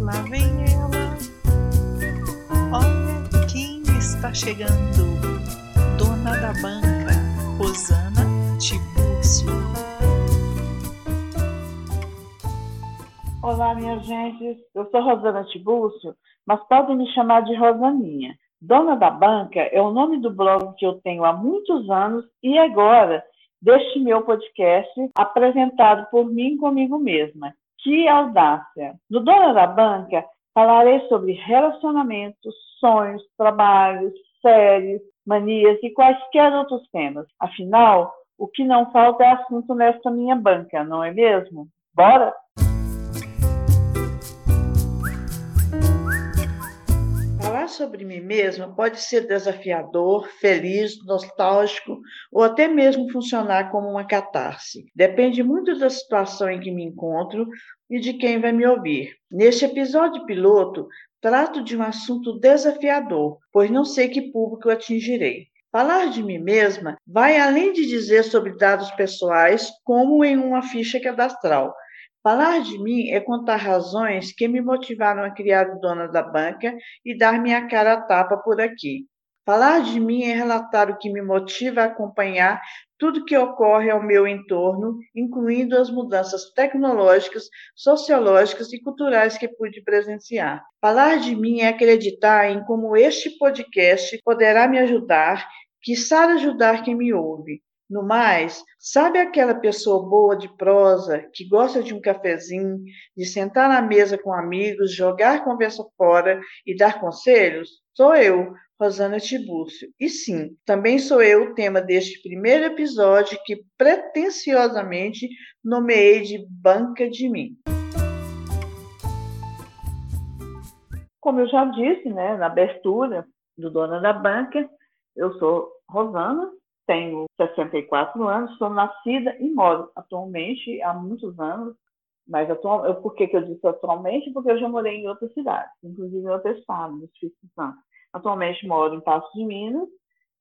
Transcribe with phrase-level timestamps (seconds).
[0.00, 0.42] lá vem
[0.72, 1.16] ela.
[2.72, 5.18] Olha quem está chegando.
[5.98, 7.14] Dona da banca,
[7.58, 8.24] Rosana
[8.58, 9.48] Tibúrcio.
[13.42, 14.58] Olá, minha gente.
[14.74, 16.14] Eu sou Rosana Tibúrcio,
[16.46, 18.36] mas podem me chamar de Rosaninha.
[18.60, 22.58] Dona da Banca é o nome do blog que eu tenho há muitos anos e
[22.58, 23.24] agora
[23.62, 27.54] deste meu podcast apresentado por mim comigo mesma.
[27.88, 28.96] Que audácia!
[29.08, 37.26] No Dona da Banca falarei sobre relacionamentos, sonhos, trabalhos, séries, manias e quaisquer outros temas.
[37.40, 41.66] Afinal, o que não falta é assunto nesta minha banca, não é mesmo?
[41.94, 42.34] Bora?
[47.40, 51.98] Falar sobre mim mesma pode ser desafiador, feliz, nostálgico
[52.30, 54.84] ou até mesmo funcionar como uma catarse.
[54.94, 57.48] Depende muito da situação em que me encontro
[57.90, 59.16] e de quem vai me ouvir.
[59.30, 60.88] Neste episódio piloto,
[61.20, 65.46] trato de um assunto desafiador, pois não sei que público atingirei.
[65.70, 70.98] Falar de mim mesma vai além de dizer sobre dados pessoais, como em uma ficha
[70.98, 71.74] cadastral.
[72.22, 76.74] Falar de mim é contar razões que me motivaram a criar o Dona da Banca
[77.04, 79.06] e dar minha cara a tapa por aqui.
[79.48, 82.60] Falar de mim é relatar o que me motiva a acompanhar
[82.98, 89.82] tudo que ocorre ao meu entorno, incluindo as mudanças tecnológicas, sociológicas e culturais que pude
[89.82, 90.62] presenciar.
[90.82, 95.48] Falar de mim é acreditar em como este podcast poderá me ajudar,
[95.82, 97.62] quiçá ajudar quem me ouve.
[97.88, 102.78] No mais, sabe aquela pessoa boa de prosa que gosta de um cafezinho,
[103.16, 107.70] de sentar na mesa com amigos, jogar conversa fora e dar conselhos?
[107.94, 109.88] Sou eu, Rosana Tibúrcio.
[109.98, 115.26] E sim, também sou eu o tema deste primeiro episódio que pretensiosamente
[115.64, 117.56] nomeei de Banca de Mim.
[121.18, 124.68] Como eu já disse, né, na abertura do Dona da Banca,
[125.16, 126.50] eu sou Rosana,
[126.88, 131.76] tenho 64 anos, sou nascida e moro atualmente há muitos anos,
[132.26, 134.32] mas atual, eu, por que, que eu disse atualmente?
[134.32, 137.76] Porque eu já morei em outras cidades, inclusive em outro estado, no Espírito Santo.
[138.12, 139.86] Atualmente moro em Passo de Minas,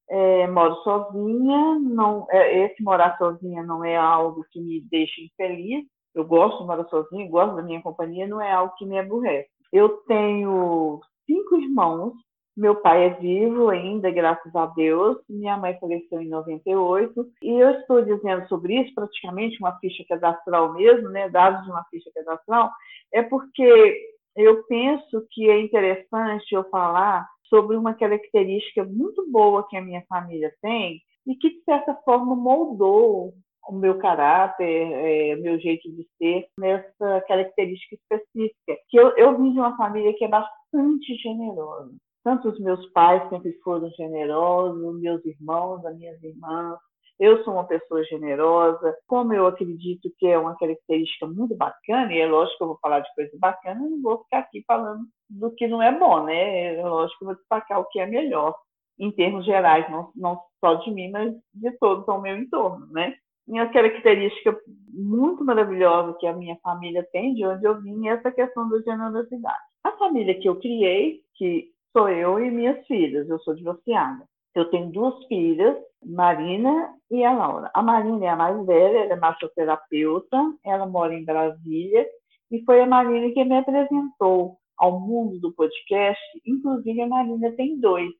[0.09, 5.85] é, moro sozinha, não, é, esse morar sozinha não é algo que me deixa infeliz,
[6.15, 9.49] eu gosto de morar sozinha, gosto da minha companhia, não é algo que me aborrece.
[9.71, 12.13] Eu tenho cinco irmãos,
[12.57, 15.17] meu pai é vivo ainda, graças a Deus.
[15.29, 17.25] Minha mãe faleceu em 98.
[17.43, 21.29] E eu estou dizendo sobre isso, praticamente uma ficha cadastral mesmo, né?
[21.29, 22.71] Dados de uma ficha cadastral,
[23.13, 23.95] é porque
[24.35, 30.03] eu penso que é interessante eu falar sobre uma característica muito boa que a minha
[30.09, 33.33] família tem e que, de certa forma, moldou
[33.69, 38.77] o meu caráter, é, meu jeito de ser nessa característica específica.
[38.89, 41.93] Que eu, eu vim de uma família que é bastante generosa.
[42.27, 46.77] Tanto os meus pais sempre foram generosos, meus irmãos, as minhas irmãs.
[47.17, 52.19] Eu sou uma pessoa generosa, como eu acredito que é uma característica muito bacana, e
[52.19, 55.05] é lógico que eu vou falar de coisa bacana, eu não vou ficar aqui falando
[55.29, 56.75] do que não é bom, né?
[56.75, 58.53] É lógico que eu vou destacar o que é melhor,
[58.99, 63.15] em termos gerais, não, não só de mim, mas de todos ao meu entorno, né?
[63.47, 64.53] Minha característica
[64.89, 68.81] muito maravilhosa que a minha família tem, de onde eu vim, é essa questão da
[68.81, 69.63] generosidade.
[69.85, 73.27] A família que eu criei, que sou eu e minhas filhas.
[73.27, 74.23] Eu sou divorciada.
[74.53, 75.75] Eu tenho duas filhas,
[76.05, 77.71] Marina e a Laura.
[77.73, 82.07] A Marina é a mais velha, ela é massoterapeuta, ela mora em Brasília,
[82.51, 86.21] e foi a Marina que me apresentou ao mundo do podcast.
[86.45, 88.11] Inclusive, a Marina tem dois.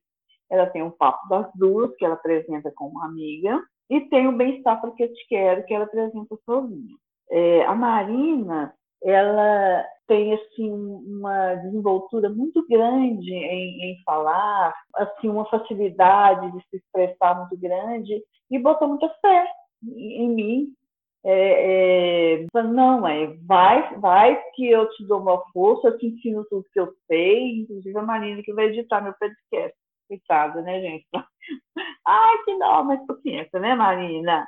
[0.49, 4.35] Ela tem o Papo das Duas, que ela apresenta com uma amiga, e tem o
[4.35, 6.95] Bem-Estar eu te quero, que ela apresenta sozinha.
[7.29, 8.73] É, a Marina,
[9.03, 16.77] ela tem assim uma desenvoltura muito grande em, em, falar, assim uma facilidade de se
[16.77, 19.47] expressar muito grande e botou muita fé
[19.85, 20.67] em, mim.
[21.25, 26.45] É, é, não, é, vai, vai que eu te dou uma força, eu te ensino
[26.49, 29.77] tudo que eu sei, inclusive a Marina que vai editar meu podcast.
[30.07, 31.05] Coitada, né, gente?
[32.07, 34.47] Ai, que dó, mas paciência, né, Marina?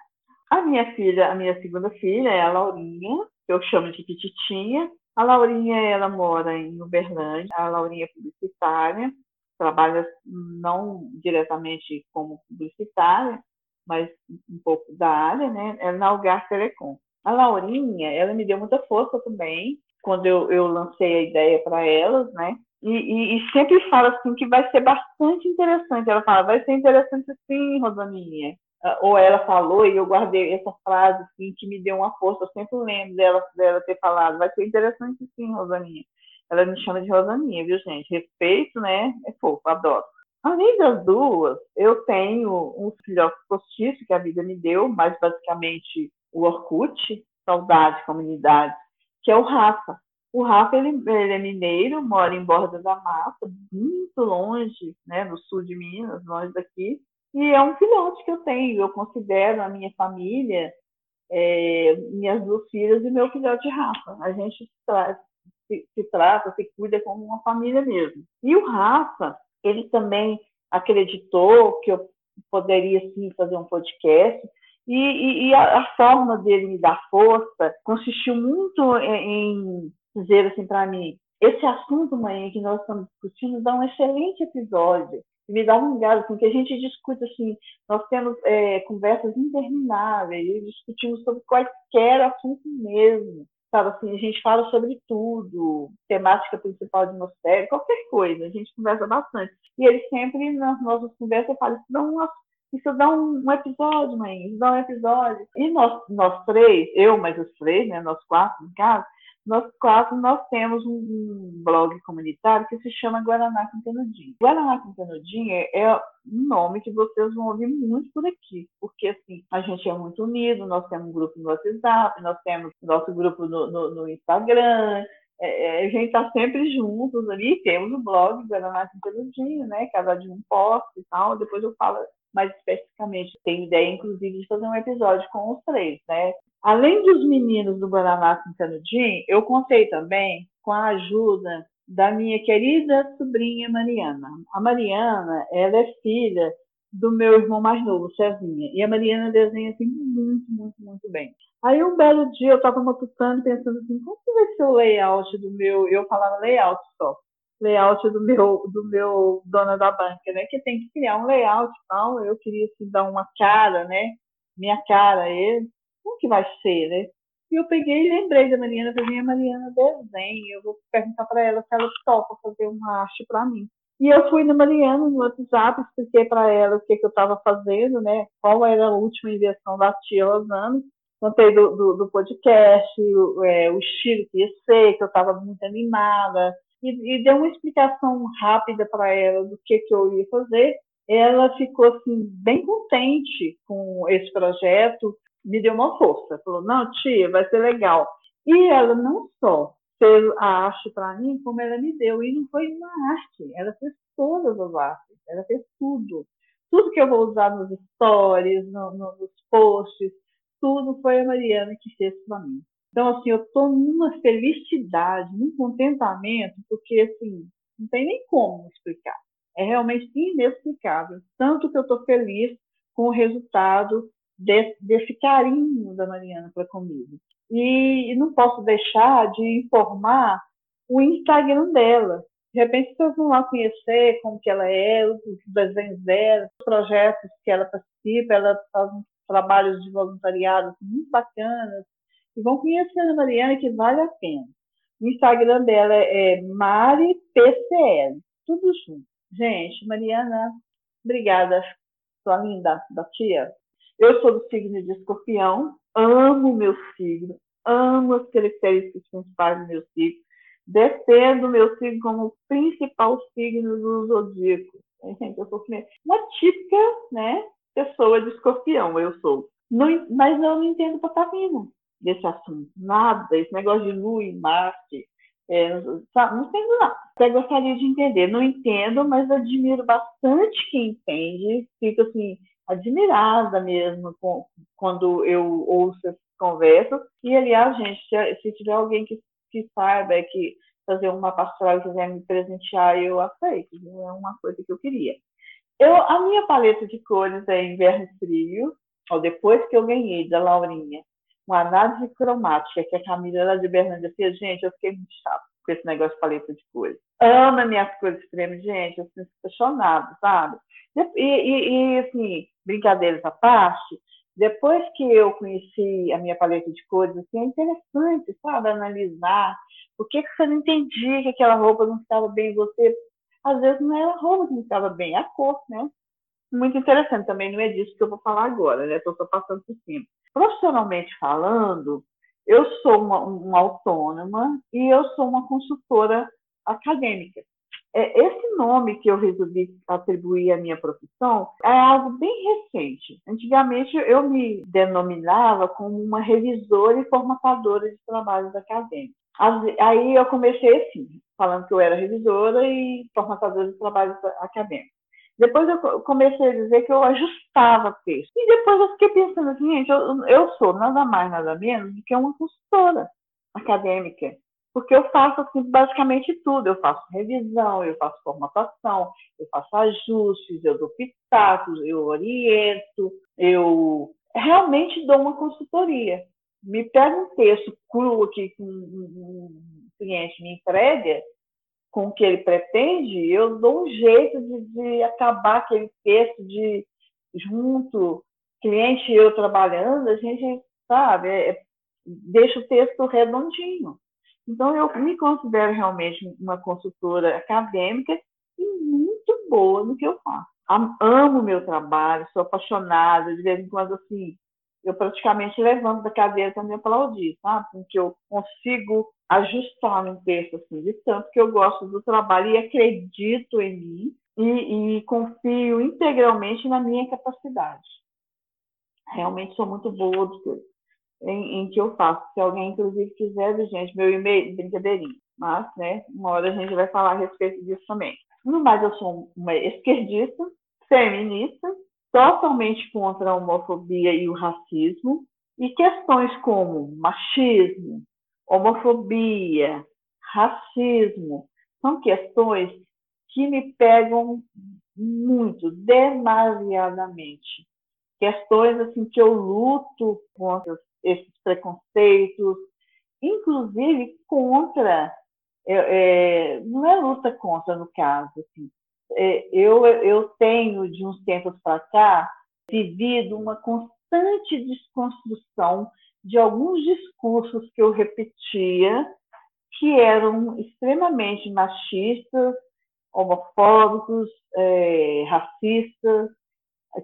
[0.49, 4.89] A minha filha, a minha segunda filha é a Laurinha, que eu chamo de Pititinha.
[5.19, 7.53] A Laurinha, ela mora em Uberlândia.
[7.57, 9.11] A Laurinha é publicitária,
[9.57, 13.37] trabalha não diretamente como publicitária,
[13.85, 14.09] mas
[14.49, 15.75] um pouco da área, né?
[15.81, 16.97] É na Algar Telecom.
[17.25, 21.85] A Laurinha, ela me deu muita força também, quando eu, eu lancei a ideia para
[21.85, 22.55] elas, né?
[22.81, 26.09] E, e, e, sempre fala assim que vai ser bastante interessante.
[26.09, 28.55] Ela fala, vai ser interessante sim, Rosaninha.
[28.83, 32.45] Ah, ou ela falou e eu guardei essa frase assim, que me deu uma força,
[32.45, 36.03] eu sempre lembro dela, dela ter falado, vai ser interessante sim, Rosaninha.
[36.49, 38.09] Ela me chama de Rosaninha, viu, gente?
[38.09, 39.13] Respeito, né?
[39.27, 40.03] É fofo, adoro.
[40.41, 46.11] Além das duas, eu tenho um filhote postiço que a vida me deu, mas basicamente
[46.31, 46.95] o Orkut,
[47.45, 48.73] saudade, comunidade,
[49.23, 49.99] que é o Rafa.
[50.31, 55.37] O Rafa, ele, ele, é mineiro, mora em Borda da Mata, muito longe, né, no
[55.37, 57.01] sul de Minas, longe daqui,
[57.33, 60.71] e é um filhote que eu tenho, eu considero a minha família,
[61.31, 64.17] é, minhas duas filhas e meu filhote Rafa.
[64.21, 64.69] A gente
[65.67, 68.23] se, se trata, se cuida como uma família mesmo.
[68.43, 70.39] E o Rafa, ele também
[70.71, 72.09] acreditou que eu
[72.49, 74.47] poderia sim fazer um podcast,
[74.87, 80.47] e, e, e a, a, forma dele me dar força consistiu muito em, em dizer
[80.47, 85.21] assim para mim: esse assunto, mãe, que nós estamos discutindo, dá um excelente episódio.
[85.49, 87.57] Me dá um gado, assim, que a gente discute assim,
[87.87, 94.69] nós temos é, conversas intermináveis, discutimos sobre qualquer assunto mesmo sabe assim, a gente fala
[94.69, 99.53] sobre tudo, temática principal de uma série, qualquer coisa, a gente conversa bastante.
[99.77, 102.29] E ele sempre, nas nossas conversas, fala, isso dá, uma,
[102.73, 105.47] isso dá um, um, episódio, mãe, isso dá um episódio.
[105.55, 109.05] E nós, nós três, eu mais os três, né, nós quatro em casa,
[109.49, 114.35] nós quatro, nós temos um, um, blog comunitário que se chama Guaraná com Canudinho.
[114.39, 119.07] Guaraná com Canudinho é, é um nome que vocês vão ouvir muito por aqui, porque
[119.07, 123.11] assim, a gente é muito unido, nós temos um grupo no WhatsApp, nós temos nosso
[123.11, 125.03] grupo no, no, no Instagram,
[125.41, 129.87] é, é a gente está sempre juntos ali, temos o blog Guaraná com Canudinho, né,
[129.91, 131.97] cada de um post e tal, depois eu falo
[132.33, 133.39] mais especificamente.
[133.43, 136.33] Tenho ideia, inclusive, de fazer um episódio com os três, né?
[136.61, 142.43] Além dos meninos do Guaraná com Canudinho, eu contei também com a ajuda da minha
[142.43, 144.27] querida sobrinha Mariana.
[144.53, 146.53] A Mariana, ela é filha
[146.91, 148.69] do meu irmão mais novo, Cezinha.
[148.73, 151.33] E a Mariana desenha assim muito, muito, muito bem.
[151.63, 155.37] Aí um belo dia eu estava matutando pensando assim, como que vai ser o layout
[155.37, 157.15] do meu, eu falava layout só,
[157.61, 160.45] layout do meu, do meu dona da banca, né?
[160.49, 162.23] Que tem que criar um layout e tal.
[162.25, 164.13] Eu queria assim, dar uma cara, né?
[164.57, 165.67] Minha cara ele
[166.03, 167.07] como que vai ser, né?
[167.51, 171.41] E eu peguei e lembrei da Mariana, falei, a Mariana desenha, eu vou perguntar para
[171.41, 173.67] ela se ela topa fazer uma arte para mim.
[173.99, 177.41] E eu fui na Mariana no WhatsApp, expliquei para ela o que, que eu estava
[177.43, 178.27] fazendo, né?
[178.41, 180.81] Qual era a última invenção da tia Rosana.
[181.19, 185.33] Contei do, do, do podcast, o, é, o estilo que ia ser, que eu estava
[185.33, 186.55] muito animada.
[186.81, 190.75] E, e dei uma explicação rápida para ela do que, que eu ia fazer.
[191.07, 196.39] Ela ficou assim bem contente com esse projeto, me deu uma força.
[196.45, 198.07] Falou, não, tia, vai ser legal.
[198.45, 202.23] E ela não só fez a arte para mim, como ela me deu.
[202.23, 206.25] E não foi uma arte, ela fez todas as artes, ela fez tudo.
[206.71, 210.11] Tudo que eu vou usar nos stories, no, no, nos posts,
[210.61, 212.61] tudo foi a Mariana que fez para mim.
[212.91, 217.47] Então, assim, eu estou numa felicidade, num contentamento, porque, assim,
[217.77, 219.15] não tem nem como explicar.
[219.57, 221.19] É realmente inexplicável.
[221.37, 222.57] Tanto que eu estou feliz
[222.93, 227.17] com o resultado desse, desse carinho da Mariana para comigo.
[227.51, 230.41] E, e, não posso deixar de informar
[230.87, 232.23] o Instagram dela.
[232.53, 237.29] De repente, vocês vão lá conhecer como que ela é, os desenhos dela, os projetos
[237.43, 241.85] que ela participa, ela faz uns trabalhos de voluntariado muito bacanas,
[242.41, 244.45] vão conhecer a Mariana, que vale a pena.
[245.01, 249.05] O Instagram dela é MariPCL, tudo junto.
[249.31, 250.51] Gente, Mariana,
[251.05, 251.63] obrigada,
[252.23, 253.51] sua linda da tia.
[253.97, 259.83] Eu sou do signo de escorpião, amo meu signo, amo as características principais do meu
[259.93, 260.19] signo,
[260.67, 264.79] defendo o meu signo como o principal signo do zodíaco.
[265.19, 265.63] Gente, eu sou
[266.05, 266.77] uma típica
[267.11, 267.43] né,
[267.73, 269.49] pessoa de escorpião, eu sou.
[269.71, 270.99] Mas eu não entendo
[271.31, 275.07] vindo desse assunto, nada, esse negócio de lua e Marte,
[275.49, 276.95] é, não entendo nada.
[277.15, 282.37] Até gostaria de entender, não entendo, mas admiro bastante quem entende, fico assim,
[282.67, 284.45] admirada mesmo com,
[284.77, 287.01] quando eu ouço essas conversas.
[287.23, 289.19] E, aliás, gente, se, se tiver alguém que,
[289.51, 293.75] que saiba que fazer uma pastoral e quiser me presentear, eu aceito.
[293.75, 295.15] É uma coisa que eu queria.
[295.79, 298.73] Eu, a minha paleta de cores é inverno frio,
[299.11, 301.01] ó, depois que eu ganhei da Laurinha
[301.49, 305.43] uma análise cromática que a Camila lá de Berlândia fez, gente, eu fiquei muito chato
[305.65, 306.97] com esse negócio de paleta de cores.
[307.19, 310.57] Ama minhas cores extremas, gente, eu fico apaixonada, sabe?
[311.15, 313.99] E, e, e, assim, brincadeiras à parte,
[314.35, 319.57] depois que eu conheci a minha paleta de cores, assim, é interessante, sabe, analisar
[319.97, 322.95] por que, que você não entendia que aquela roupa não estava bem em você.
[323.43, 325.89] Às vezes não era a roupa que não estava bem, é a cor, né?
[326.51, 328.95] Muito interessante também, não é disso que eu vou falar agora, né?
[328.95, 330.05] Estou só passando por cima.
[330.33, 332.03] Profissionalmente falando,
[332.45, 336.29] eu sou uma, uma autônoma e eu sou uma consultora
[336.65, 337.41] acadêmica.
[337.93, 343.19] É, esse nome que eu resolvi atribuir à minha profissão é algo bem recente.
[343.27, 349.15] Antigamente eu me denominava como uma revisora e formatadora de trabalhos acadêmicos.
[349.79, 351.07] Aí eu comecei assim,
[351.37, 354.98] falando que eu era revisora e formatadora de trabalhos acadêmicos.
[355.39, 358.31] Depois eu comecei a dizer que eu ajustava texto.
[358.35, 362.03] E depois eu fiquei pensando assim, gente, eu, eu sou nada mais, nada menos do
[362.03, 363.09] que uma consultora
[363.55, 364.35] acadêmica
[364.73, 366.67] porque eu faço assim, basicamente tudo.
[366.67, 374.11] Eu faço revisão, eu faço formatação, eu faço ajustes, eu dou pitacos, eu oriento, eu
[374.35, 376.23] realmente dou uma consultoria.
[376.63, 379.61] Me pega um texto cru aqui que um,
[379.97, 381.21] cliente me entrega,
[381.91, 386.85] com o que ele pretende, eu dou um jeito de, de acabar aquele texto de
[387.33, 388.23] junto,
[388.61, 391.61] cliente e eu trabalhando, a gente, sabe, é, é
[392.05, 393.97] deixa o texto redondinho.
[394.47, 398.19] Então, eu me considero realmente uma consultora acadêmica
[398.57, 400.47] e muito boa no que eu faço.
[400.99, 404.35] Amo meu trabalho, sou apaixonada, de vez em quando, assim,
[404.83, 407.65] eu praticamente levanto da cadeira me aplaudir, sabe?
[407.71, 412.57] Porque eu consigo ajustar um texto, assim, de tanto que eu gosto do trabalho e
[412.57, 417.87] acredito em mim e, e confio integralmente na minha capacidade.
[419.13, 420.49] Realmente sou muito boa do que
[421.23, 422.21] em, em, que eu faço.
[422.33, 425.15] Se alguém, inclusive, quiser, gente, meu e-mail, brincadeirinha.
[425.37, 428.15] Mas, né, uma hora a gente vai falar a respeito disso também.
[428.45, 430.43] No mais, eu sou uma esquerdista,
[430.87, 431.67] feminista,
[432.11, 435.23] totalmente contra a homofobia e o racismo,
[435.57, 438.01] e questões como machismo,
[438.49, 439.85] homofobia,
[440.33, 441.47] racismo,
[441.81, 442.71] são questões
[443.29, 444.41] que me pegam
[444.97, 447.67] muito, demasiadamente.
[448.19, 452.57] Questões assim que eu luto contra esses preconceitos,
[453.21, 455.13] inclusive contra,
[455.65, 455.75] é,
[456.55, 458.69] é, não é luta contra no caso, assim,
[459.11, 462.29] é, eu, eu tenho de uns tempos para cá
[462.69, 465.89] vivido uma constante desconstrução
[466.23, 469.07] de alguns discursos que eu repetia
[469.79, 472.55] que eram extremamente machistas,
[473.13, 476.29] homofóbicos, é, racistas,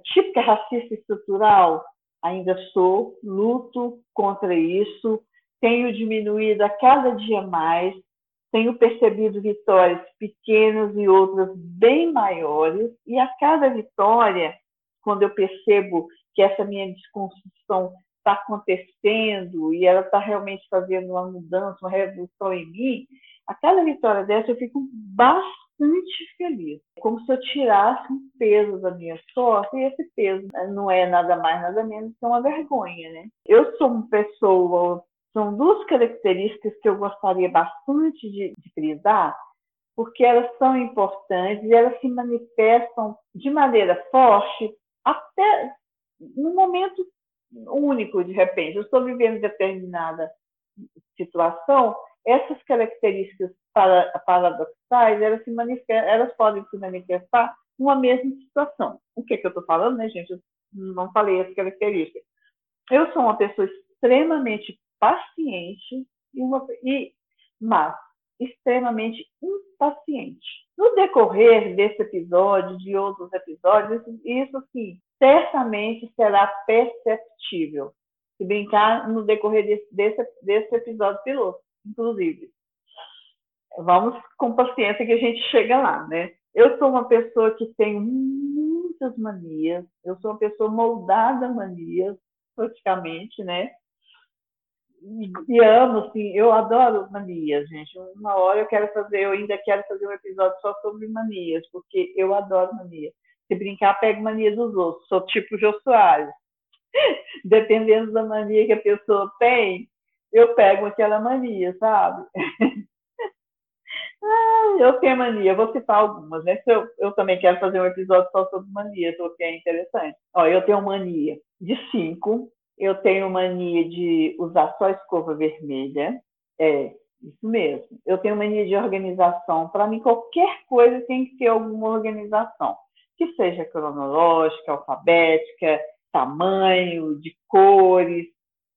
[0.03, 1.84] típica racista estrutural,
[2.22, 5.22] ainda sou, luto contra isso,
[5.62, 7.95] tenho diminuído a cada dia mais,
[8.51, 14.53] tenho percebido vitórias pequenas e outras bem maiores, e a cada vitória,
[15.01, 17.93] quando eu percebo que essa minha desconstrução
[18.25, 23.08] está acontecendo e ela está realmente fazendo uma mudança, uma revolução em mim,
[23.48, 26.82] a cada vitória dessa eu fico bastante feliz.
[27.00, 31.38] Como se eu tirasse um peso da minha sorte, e esse peso não é nada
[31.38, 33.27] mais, nada menos que uma vergonha, né?
[33.46, 39.38] Eu sou uma pessoa, são duas características que eu gostaria bastante de, de frisar,
[39.96, 44.74] porque elas são importantes e elas se manifestam de maneira forte
[45.05, 45.75] até
[46.20, 47.05] no momento
[47.68, 48.78] único, de repente.
[48.78, 50.30] Eu estou vivendo determinada
[51.16, 51.96] situação,
[52.26, 55.54] essas características paradoxais, elas, se
[55.90, 59.00] elas podem se manifestar numa mesma situação.
[59.16, 60.32] O que, é que eu estou falando, né, gente?
[60.32, 60.40] Eu
[60.74, 62.24] não falei as características.
[62.92, 67.14] Eu sou uma pessoa extremamente paciente, e uma, e,
[67.60, 67.96] mas
[68.40, 70.66] extremamente impaciente.
[70.78, 77.93] No decorrer desse episódio, de outros episódios, isso, sim, certamente será perceptível.
[78.38, 82.53] Se brincar no decorrer desse, desse, desse episódio piloto, inclusive
[83.77, 86.31] vamos com paciência que a gente chega lá, né?
[86.53, 92.17] Eu sou uma pessoa que tem muitas manias, eu sou uma pessoa moldada a manias,
[92.55, 93.72] praticamente, né?
[95.48, 97.91] E, amo, assim, eu adoro manias, gente.
[98.15, 102.13] Uma hora eu quero fazer, eu ainda quero fazer um episódio só sobre manias, porque
[102.15, 103.13] eu adoro manias.
[103.48, 105.08] Se brincar, pego mania dos outros.
[105.08, 106.34] Sou tipo Jô Soares.
[107.46, 109.90] Dependendo da mania que a pessoa tem,
[110.32, 112.25] eu pego aquela mania, sabe?
[114.24, 116.58] Ah, eu tenho mania, vou citar algumas, né?
[116.66, 120.18] Eu, eu também quero fazer um episódio só sobre manias, porque é interessante.
[120.34, 126.20] Ó, eu tenho mania de cinco, eu tenho mania de usar só escova vermelha.
[126.60, 128.00] É, isso mesmo.
[128.06, 129.70] Eu tenho mania de organização.
[129.70, 132.75] Para mim, qualquer coisa tem que ter alguma organização,
[133.17, 135.79] que seja cronológica, alfabética,
[136.12, 138.27] tamanho, de cores,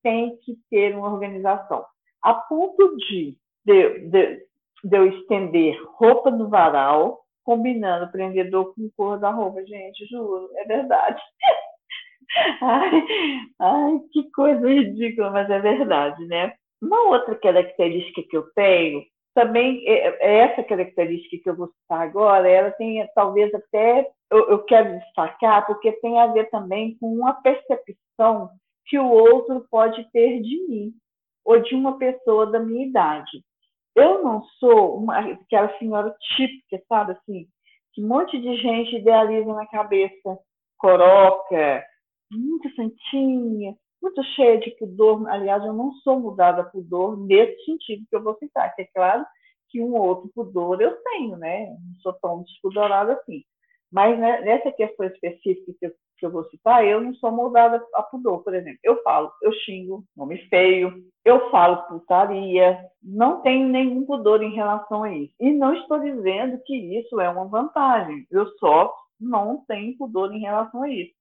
[0.03, 1.85] tem que ter uma organização.
[2.21, 4.49] A ponto de, de, de
[4.83, 10.65] de eu estender roupa no varal, combinando prendedor com cor da roupa, gente, juro, é
[10.65, 11.21] verdade.
[12.61, 13.03] ai,
[13.59, 16.53] ai, que coisa ridícula, mas é verdade, né?
[16.81, 19.03] Uma outra característica que eu tenho
[19.39, 24.63] também é, essa característica que eu vou citar agora, ela tem talvez até eu, eu
[24.65, 28.49] quero destacar porque tem a ver também com uma percepção
[28.85, 30.93] que o outro pode ter de mim
[31.45, 33.41] ou de uma pessoa da minha idade.
[33.95, 37.47] Eu não sou uma, aquela senhora típica, sabe assim,
[37.93, 40.37] que um monte de gente idealiza na cabeça,
[40.77, 41.85] coroca,
[42.29, 45.27] muito santinha, muito cheia de pudor.
[45.29, 48.87] Aliás, eu não sou mudada a pudor nesse sentido que eu vou citar, que é
[48.93, 49.25] claro
[49.69, 51.67] que um outro pudor eu tenho, né?
[51.69, 53.43] Não sou tão despudorada assim.
[53.91, 57.83] Mas né, nessa questão específica que eu, que eu, vou citar, eu não sou moldada
[57.95, 58.79] a pudor, por exemplo.
[58.83, 65.03] Eu falo, eu xingo, nome feio, eu falo putaria, não tenho nenhum pudor em relação
[65.03, 65.33] a isso.
[65.39, 68.27] E não estou dizendo que isso é uma vantagem.
[68.29, 71.13] Eu só não tenho pudor em relação a isso.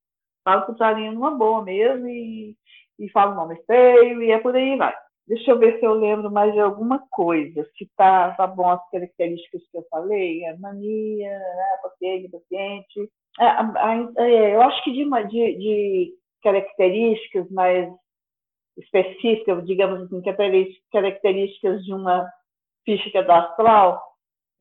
[0.45, 2.57] Falo putaria numa boa mesmo e,
[2.99, 4.95] e falo nome feio e é por aí vai.
[5.27, 7.63] Deixa eu ver se eu lembro mais de alguma coisa.
[7.77, 13.11] Se tá, tá bom as características que eu falei, a mania, né, paciente, paciente.
[13.39, 17.93] É, é, eu acho que de, de, de características mais
[18.79, 20.23] específicas, digamos assim,
[20.91, 22.27] características de uma
[22.87, 24.03] ficha cadastral,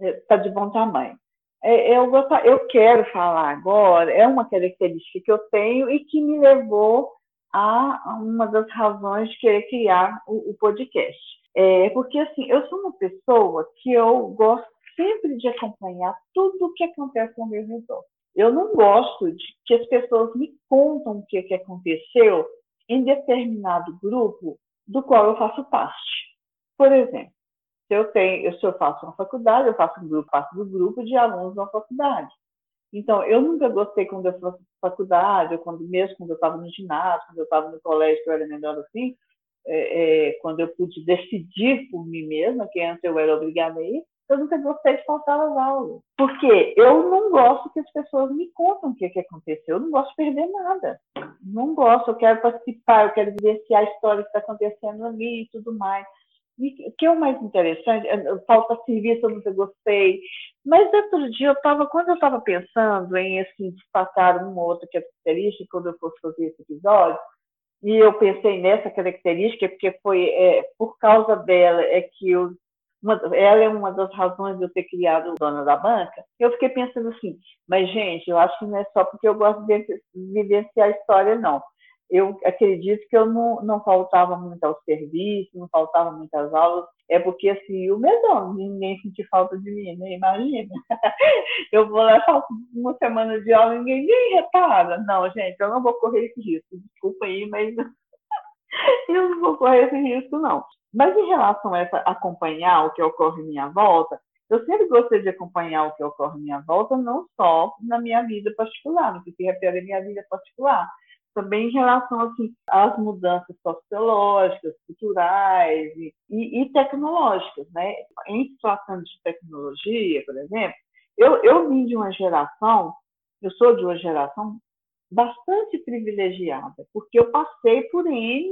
[0.01, 1.17] está é, de bom tamanho.
[1.63, 2.12] É, eu,
[2.44, 7.16] eu quero falar agora, é uma característica que eu tenho e que me levou
[7.57, 11.19] a uma das razões de querer criar o, o podcast.
[11.55, 16.73] É, porque, assim, eu sou uma pessoa que eu gosto sempre de acompanhar tudo o
[16.73, 18.03] que acontece ao meu redor.
[18.35, 22.47] Eu não gosto de que as pessoas me contam o que, que aconteceu
[22.87, 26.35] em determinado grupo do qual eu faço parte.
[26.77, 27.31] Por exemplo,
[27.87, 31.03] se eu tenho, se eu faço uma faculdade, eu faço um grupo, faço um grupo
[31.03, 32.31] de alunos da faculdade.
[32.94, 34.51] Então, eu nunca gostei quando eu fui
[34.82, 38.29] faculdade, ou quando, mesmo quando eu estava no ginásio, quando eu estava no colégio, que
[38.29, 39.15] eu era melhor assim,
[39.65, 43.84] é, é, quando eu pude decidir por mim mesma, que antes eu era obrigada a
[43.84, 46.01] ir, eu nunca gostei de faltar às aulas.
[46.17, 49.75] Porque eu não gosto que as pessoas me contam o que, que aconteceu.
[49.75, 51.00] Eu não gosto de perder nada.
[51.42, 55.50] Não gosto, eu quero participar, eu quero vivenciar a história que está acontecendo ali e
[55.50, 56.05] tudo mais.
[56.59, 58.07] E o que é o mais interessante,
[58.48, 60.22] falta serviço, eu nunca gostei.
[60.65, 64.87] Mas outro dia, eu tava, quando eu estava pensando em assim, destacar uma ou outra
[64.91, 67.20] característica, quando eu fosse fazer esse episódio,
[67.83, 72.51] e eu pensei nessa característica, porque foi é, por causa dela é que eu,
[73.03, 76.70] uma, ela é uma das razões de eu ter criado Dona da Banca, eu fiquei
[76.70, 80.87] pensando assim, mas gente, eu acho que não é só porque eu gosto de vivenciar
[80.87, 81.61] a história, não
[82.09, 87.20] eu acredito que eu não, não faltava muito ao serviço, não faltava muitas aulas, é
[87.20, 90.13] porque assim, o medão, ninguém sentir falta de mim, né?
[90.13, 90.74] Imagina.
[91.72, 95.03] Eu vou lá, falta uma semana de aula, ninguém nem repara.
[95.05, 96.67] Não, gente, eu não vou correr esse risco.
[96.72, 97.75] Desculpa aí, mas
[99.09, 100.63] eu não vou correr esse risco, não.
[100.93, 105.22] Mas em relação a essa, acompanhar o que ocorre em minha volta, eu sempre gostei
[105.22, 109.24] de acompanhar o que ocorre em minha volta, não só na minha vida particular, no
[109.24, 110.87] que se refere à minha vida particular,
[111.37, 117.71] também em relação assim, às mudanças sociológicas, culturais e, e, tecnológicas.
[117.73, 117.93] Né?
[118.27, 120.75] Em situação de tecnologia, por exemplo,
[121.15, 122.91] eu, eu vim de uma geração,
[123.39, 124.57] eu sou de uma geração
[125.11, 128.51] bastante privilegiada, porque eu passei por N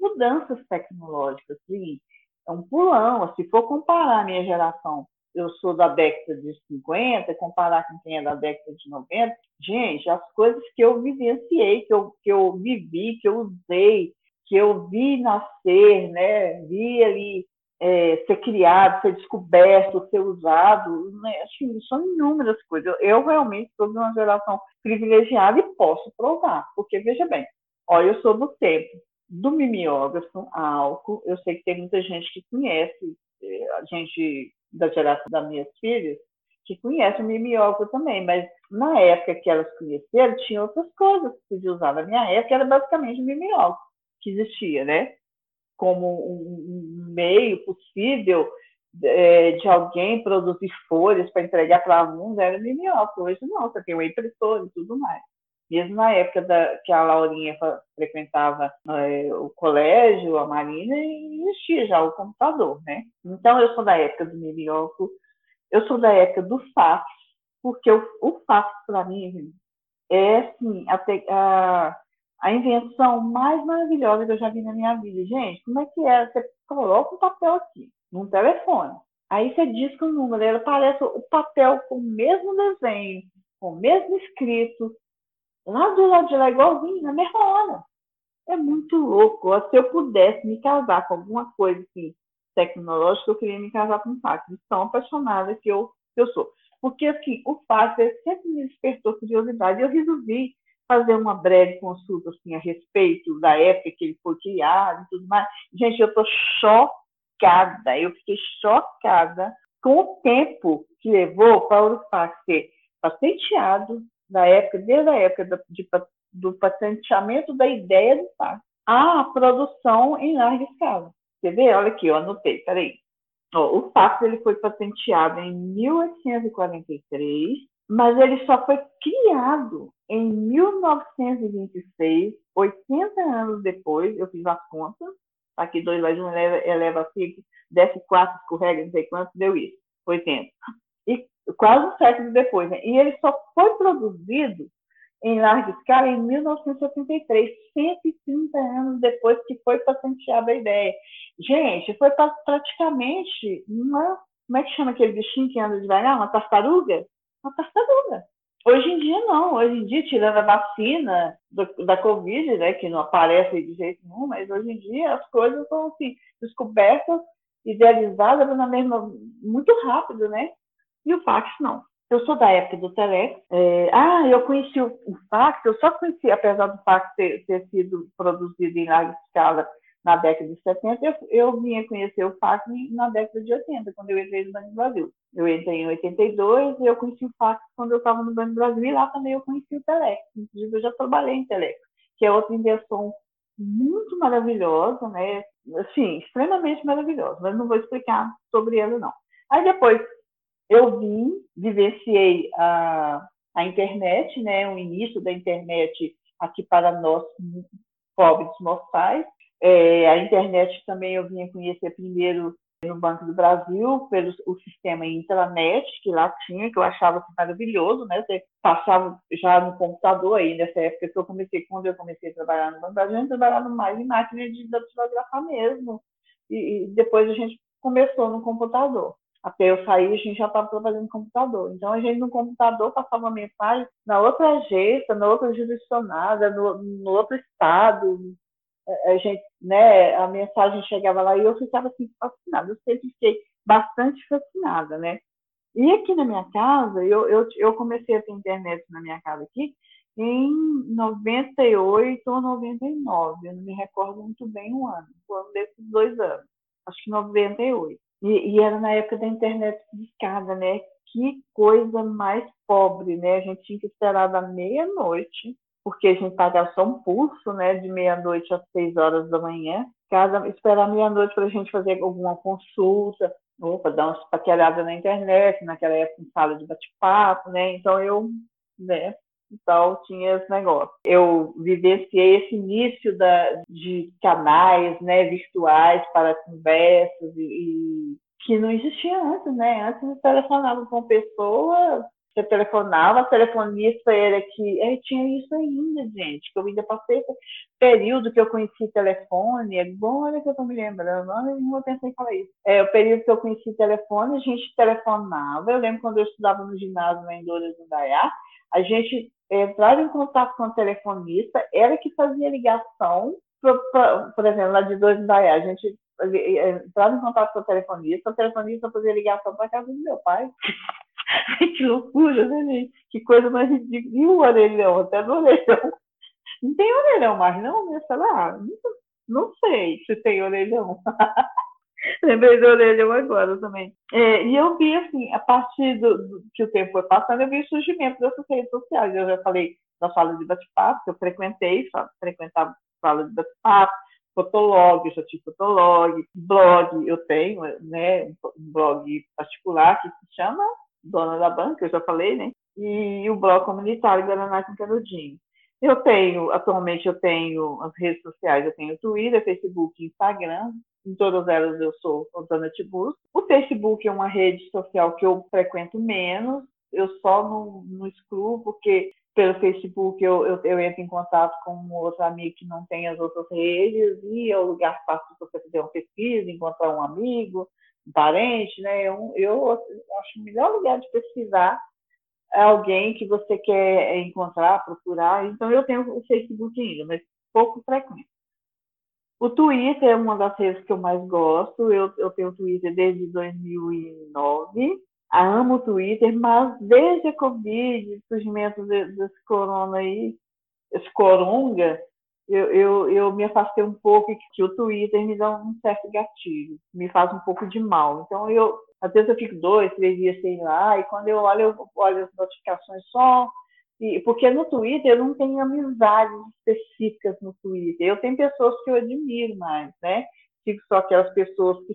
[0.00, 1.58] mudanças tecnológicas.
[1.68, 1.98] Assim,
[2.46, 3.34] é um pulão.
[3.34, 8.18] Se for comparar a minha geração eu sou da década de 50, comparar com quem
[8.18, 12.52] é da década de 90, gente, as coisas que eu vivenciei, que eu, que eu
[12.52, 14.12] vivi, que eu usei,
[14.46, 17.46] que eu vi nascer, né, vi ali
[17.80, 22.94] é, ser criado, ser descoberto, ser usado, né, que são inúmeras coisas.
[23.00, 27.46] Eu, realmente sou de uma geração privilegiada e posso provar, porque veja bem,
[27.88, 28.88] olha, eu sou do tempo
[29.28, 34.88] do mimeógrafo, álcool, eu sei que tem muita gente que conhece, é, a gente da
[34.88, 36.18] geração das minhas filhas
[36.64, 41.56] que conhecem o mimeógrafo também, mas na época que elas conheceram, tinha outras coisas que
[41.56, 41.94] podia usar.
[41.94, 43.82] Na minha época, era basicamente o mimeógrafo
[44.22, 45.14] que existia, né?
[45.76, 48.50] Como um, meio possível
[49.02, 53.22] é, de alguém produzir folhas para entregar para alunos, era o mimeógrafo.
[53.22, 55.22] Hoje não, você tem o impressor e tudo mais.
[55.70, 57.56] Mesmo na época da, que a Laurinha
[57.94, 63.02] frequentava é, o colégio, a Marina, existia já o computador, né?
[63.24, 65.10] Então, eu sou da época do mimeógrafo,
[65.70, 67.04] eu sou da época do fax,
[67.62, 69.52] porque o, o fax, para mim,
[70.10, 71.96] é, assim, a, a,
[72.42, 75.24] a, invenção mais maravilhosa que eu já vi na minha vida.
[75.24, 76.26] Gente, como é que é?
[76.26, 78.94] Você coloca um papel aqui, num telefone,
[79.30, 83.22] aí você diz que o número, ele aparece o papel com o mesmo desenho,
[83.58, 84.94] com o mesmo escrito,
[85.66, 87.84] lá do lado de lá, igualzinho, na mesma hora.
[88.48, 89.50] É muito louco.
[89.70, 92.14] Se eu pudesse me casar com alguma coisa assim,
[92.54, 96.50] tecnológico, eu queria me casar com o fax, tão apaixonada que eu, que eu sou.
[96.80, 99.80] Porque, assim, o fax sempre me despertou curiosidade.
[99.80, 100.54] Eu resolvi
[100.86, 105.26] fazer uma breve consulta, assim, a respeito da época que ele foi criado e tudo
[105.26, 105.48] mais.
[105.72, 106.24] Gente, eu estou
[106.60, 114.02] chocada, eu fiquei chocada com o tempo que levou para o fax ser patenteado,
[114.34, 115.88] da época, desde a época do, de,
[116.32, 121.12] do patenteamento da ideia do fax, à produção em larga escala.
[121.40, 121.72] Quer ver?
[121.74, 122.96] Olha aqui, eu anotei, peraí.
[123.54, 132.34] Ó, o fax ele foi patenteado em 1843, mas ele só foi criado em 1926,
[132.56, 135.14] 80 anos depois, eu fiz as contas,
[135.56, 139.76] aqui 2 mais 1 eleva, eleva 5, desce 4, escorrega, não sei quanto, deu isso,
[140.06, 140.50] 80.
[141.06, 141.24] E
[141.56, 142.70] quase um século depois.
[142.70, 142.80] Né?
[142.84, 144.66] E ele só foi produzido
[145.24, 150.92] em larga escala em 1973, 130 anos depois que foi patenteada a ideia.
[151.40, 152.10] Gente, foi
[152.44, 154.18] praticamente uma.
[154.46, 156.16] Como é que chama aquele bichinho que anda devagar?
[156.16, 157.06] Uma tartaruga?
[157.42, 158.24] Uma tartaruga.
[158.66, 159.54] Hoje em dia, não.
[159.54, 164.00] Hoje em dia, tirando a vacina do, da Covid, né, que não aparece de jeito
[164.04, 167.20] nenhum, mas hoje em dia as coisas são assim, descobertas,
[167.64, 169.10] idealizadas na mesma,
[169.42, 170.50] muito rápido, né?
[171.06, 171.82] E o fax, não.
[172.10, 173.40] Eu sou da época do Telex.
[173.50, 177.66] É, ah, eu conheci o, o, fax, eu só conheci, apesar do fax ter, ter
[177.68, 179.68] sido produzido em larga escala
[180.04, 184.10] na década de 70, eu, eu vinha conhecer o fax na década de 80, quando
[184.10, 185.12] eu entrei no Banco do Brasil.
[185.34, 188.54] Eu entrei em 82 e eu conheci o fax quando eu estava no Banco do
[188.54, 190.20] Brasil e lá também eu conheci o Telex.
[190.36, 191.78] Inclusive, eu já trabalhei em Telex,
[192.18, 193.14] que é outra invenção
[193.58, 195.42] muito maravilhosa, né?
[195.78, 199.12] Assim, extremamente maravilhosa, mas não vou explicar sobre ela, não.
[199.50, 200.00] Aí depois
[200.68, 207.24] eu vim, vivenciei a, a internet, né, o início da internet aqui para nós
[208.16, 209.24] pobres mortais.
[209.62, 215.06] É, a internet também eu vinha conhecer primeiro no Banco do Brasil, pelo o sistema
[215.06, 218.22] intranet que lá tinha, que eu achava assim, maravilhoso, né?
[218.22, 222.34] Você passava já no computador aí, nessa época que eu comecei, quando eu comecei a
[222.34, 226.02] trabalhar no Banco do Brasil, eu trabalhava mais em máquina de datilografar mesmo.
[226.50, 229.14] E, e depois a gente começou no computador.
[229.44, 231.72] Até eu sair, a gente já estava trabalhando no computador.
[231.74, 237.10] Então, a gente no computador passava mensagem na outra agência, na outra jurisdicionada, no, no
[237.10, 238.18] outro estado.
[239.06, 242.72] A gente, né, a mensagem chegava lá e eu ficava assim, fascinada.
[242.72, 245.18] Eu sempre fiquei bastante fascinada, né?
[245.74, 249.44] E aqui na minha casa, eu, eu, eu comecei a ter internet na minha casa
[249.44, 249.74] aqui
[250.16, 255.90] em 98 ou 99, eu não me recordo muito bem o ano, o ano desses
[255.90, 256.46] dois anos,
[256.86, 258.00] acho que 98.
[258.24, 260.80] E, e, era na época da internet discada, né?
[261.12, 263.36] Que coisa mais pobre, né?
[263.36, 267.74] A gente tinha que esperar da meia-noite, porque a gente pagava só um pulso, né?
[267.74, 269.84] De meia-noite às seis horas da manhã.
[270.10, 275.62] Cada, esperar meia-noite para a gente fazer alguma consulta, opa, dar uma paquerada na internet,
[275.62, 277.74] naquela época em sala de bate-papo, né?
[277.74, 278.30] Então eu,
[278.78, 279.14] né?
[280.06, 280.94] Tinha esse negócio.
[281.04, 288.70] Eu vivenciei esse início da, de canais né, virtuais para conversas e, e que não
[288.70, 289.88] existia antes, né?
[289.88, 296.02] Antes você telefonava com pessoas, você telefonava, a telefonista era que é, tinha isso ainda,
[296.14, 297.22] gente, que eu ainda passei
[297.78, 302.08] período que eu conheci telefone, agora que eu estou me lembrando, eu não vou pensar
[302.08, 302.50] em falar isso.
[302.66, 306.64] É, o período que eu conheci telefone, a gente telefonava, eu lembro quando eu estudava
[306.64, 308.30] no ginásio na Indora do Dayá,
[308.72, 309.30] a gente
[309.62, 313.80] entrava em contato com o telefonista, era que fazia ligação, pro,
[314.34, 318.34] por exemplo, lá de dois Dayá, a gente entrava em contato com o telefonista, o
[318.34, 320.48] telefonista fazia ligação para casa do meu pai.
[321.76, 322.92] que loucura, né, gente?
[323.10, 324.14] Que coisa mais ridícula.
[324.14, 325.92] E o orelhão, até do orelhão.
[326.62, 328.00] Não tem orelhão mais, não, né?
[328.06, 328.58] Sei lá.
[329.28, 330.98] Não sei se tem orelhão.
[332.24, 333.94] Lembrei do orelhão agora também.
[334.12, 337.48] É, e eu vi, assim, a partir do, do, que o tempo foi passando, eu
[337.48, 339.14] vi o surgimento dessas redes sociais.
[339.14, 341.88] Eu já falei da sala de bate-papo, que eu frequentei,
[342.20, 343.92] frequentava sala de bate-papo,
[344.34, 350.64] Fotolog, eu já tive Fotolog, blog, eu tenho, né, um blog particular que se chama
[351.02, 355.38] Dona da Banca, eu já falei, né, e o blog comunitário Guaraná com Canudinho.
[355.84, 360.72] Eu tenho, atualmente eu tenho as redes sociais, eu tenho Twitter, Facebook, Instagram,
[361.04, 363.14] em todas elas eu sou Dona Tibus.
[363.34, 368.60] O Facebook é uma rede social que eu frequento menos, eu só não, não excluo
[368.60, 372.86] porque pelo Facebook eu, eu, eu, entro em contato com um outro amigo que não
[372.86, 376.96] tem as outras redes e é o lugar fácil para você fazer uma pesquisa, encontrar
[376.96, 377.68] um amigo,
[378.08, 379.02] um parente, né?
[379.02, 381.78] Eu, eu acho o melhor lugar de pesquisar
[382.62, 385.46] alguém que você quer encontrar, procurar.
[385.46, 387.20] Então eu tenho o Facebook ainda, mas
[387.52, 388.28] pouco frequente.
[389.40, 391.92] O Twitter é uma das redes que eu mais gosto.
[391.92, 395.02] Eu, eu tenho o Twitter desde 2009.
[395.32, 400.36] Amo o Twitter, mas desde a Covid, surgimento desse corona aí,
[400.92, 402.00] esse coronga,
[402.48, 406.78] eu, eu, eu me afastei um pouco que o Twitter me dá um certo gatilho,
[406.92, 408.22] me faz um pouco de mal.
[408.26, 411.60] Então, eu, às vezes eu fico dois, três dias sem lá, e quando eu olho,
[411.60, 413.50] eu olho as notificações só.
[414.00, 416.34] E, porque no Twitter eu não tenho amizades
[416.66, 418.06] específicas no Twitter.
[418.06, 420.24] Eu tenho pessoas que eu admiro mais, né?
[420.64, 421.94] Fico só aquelas pessoas que,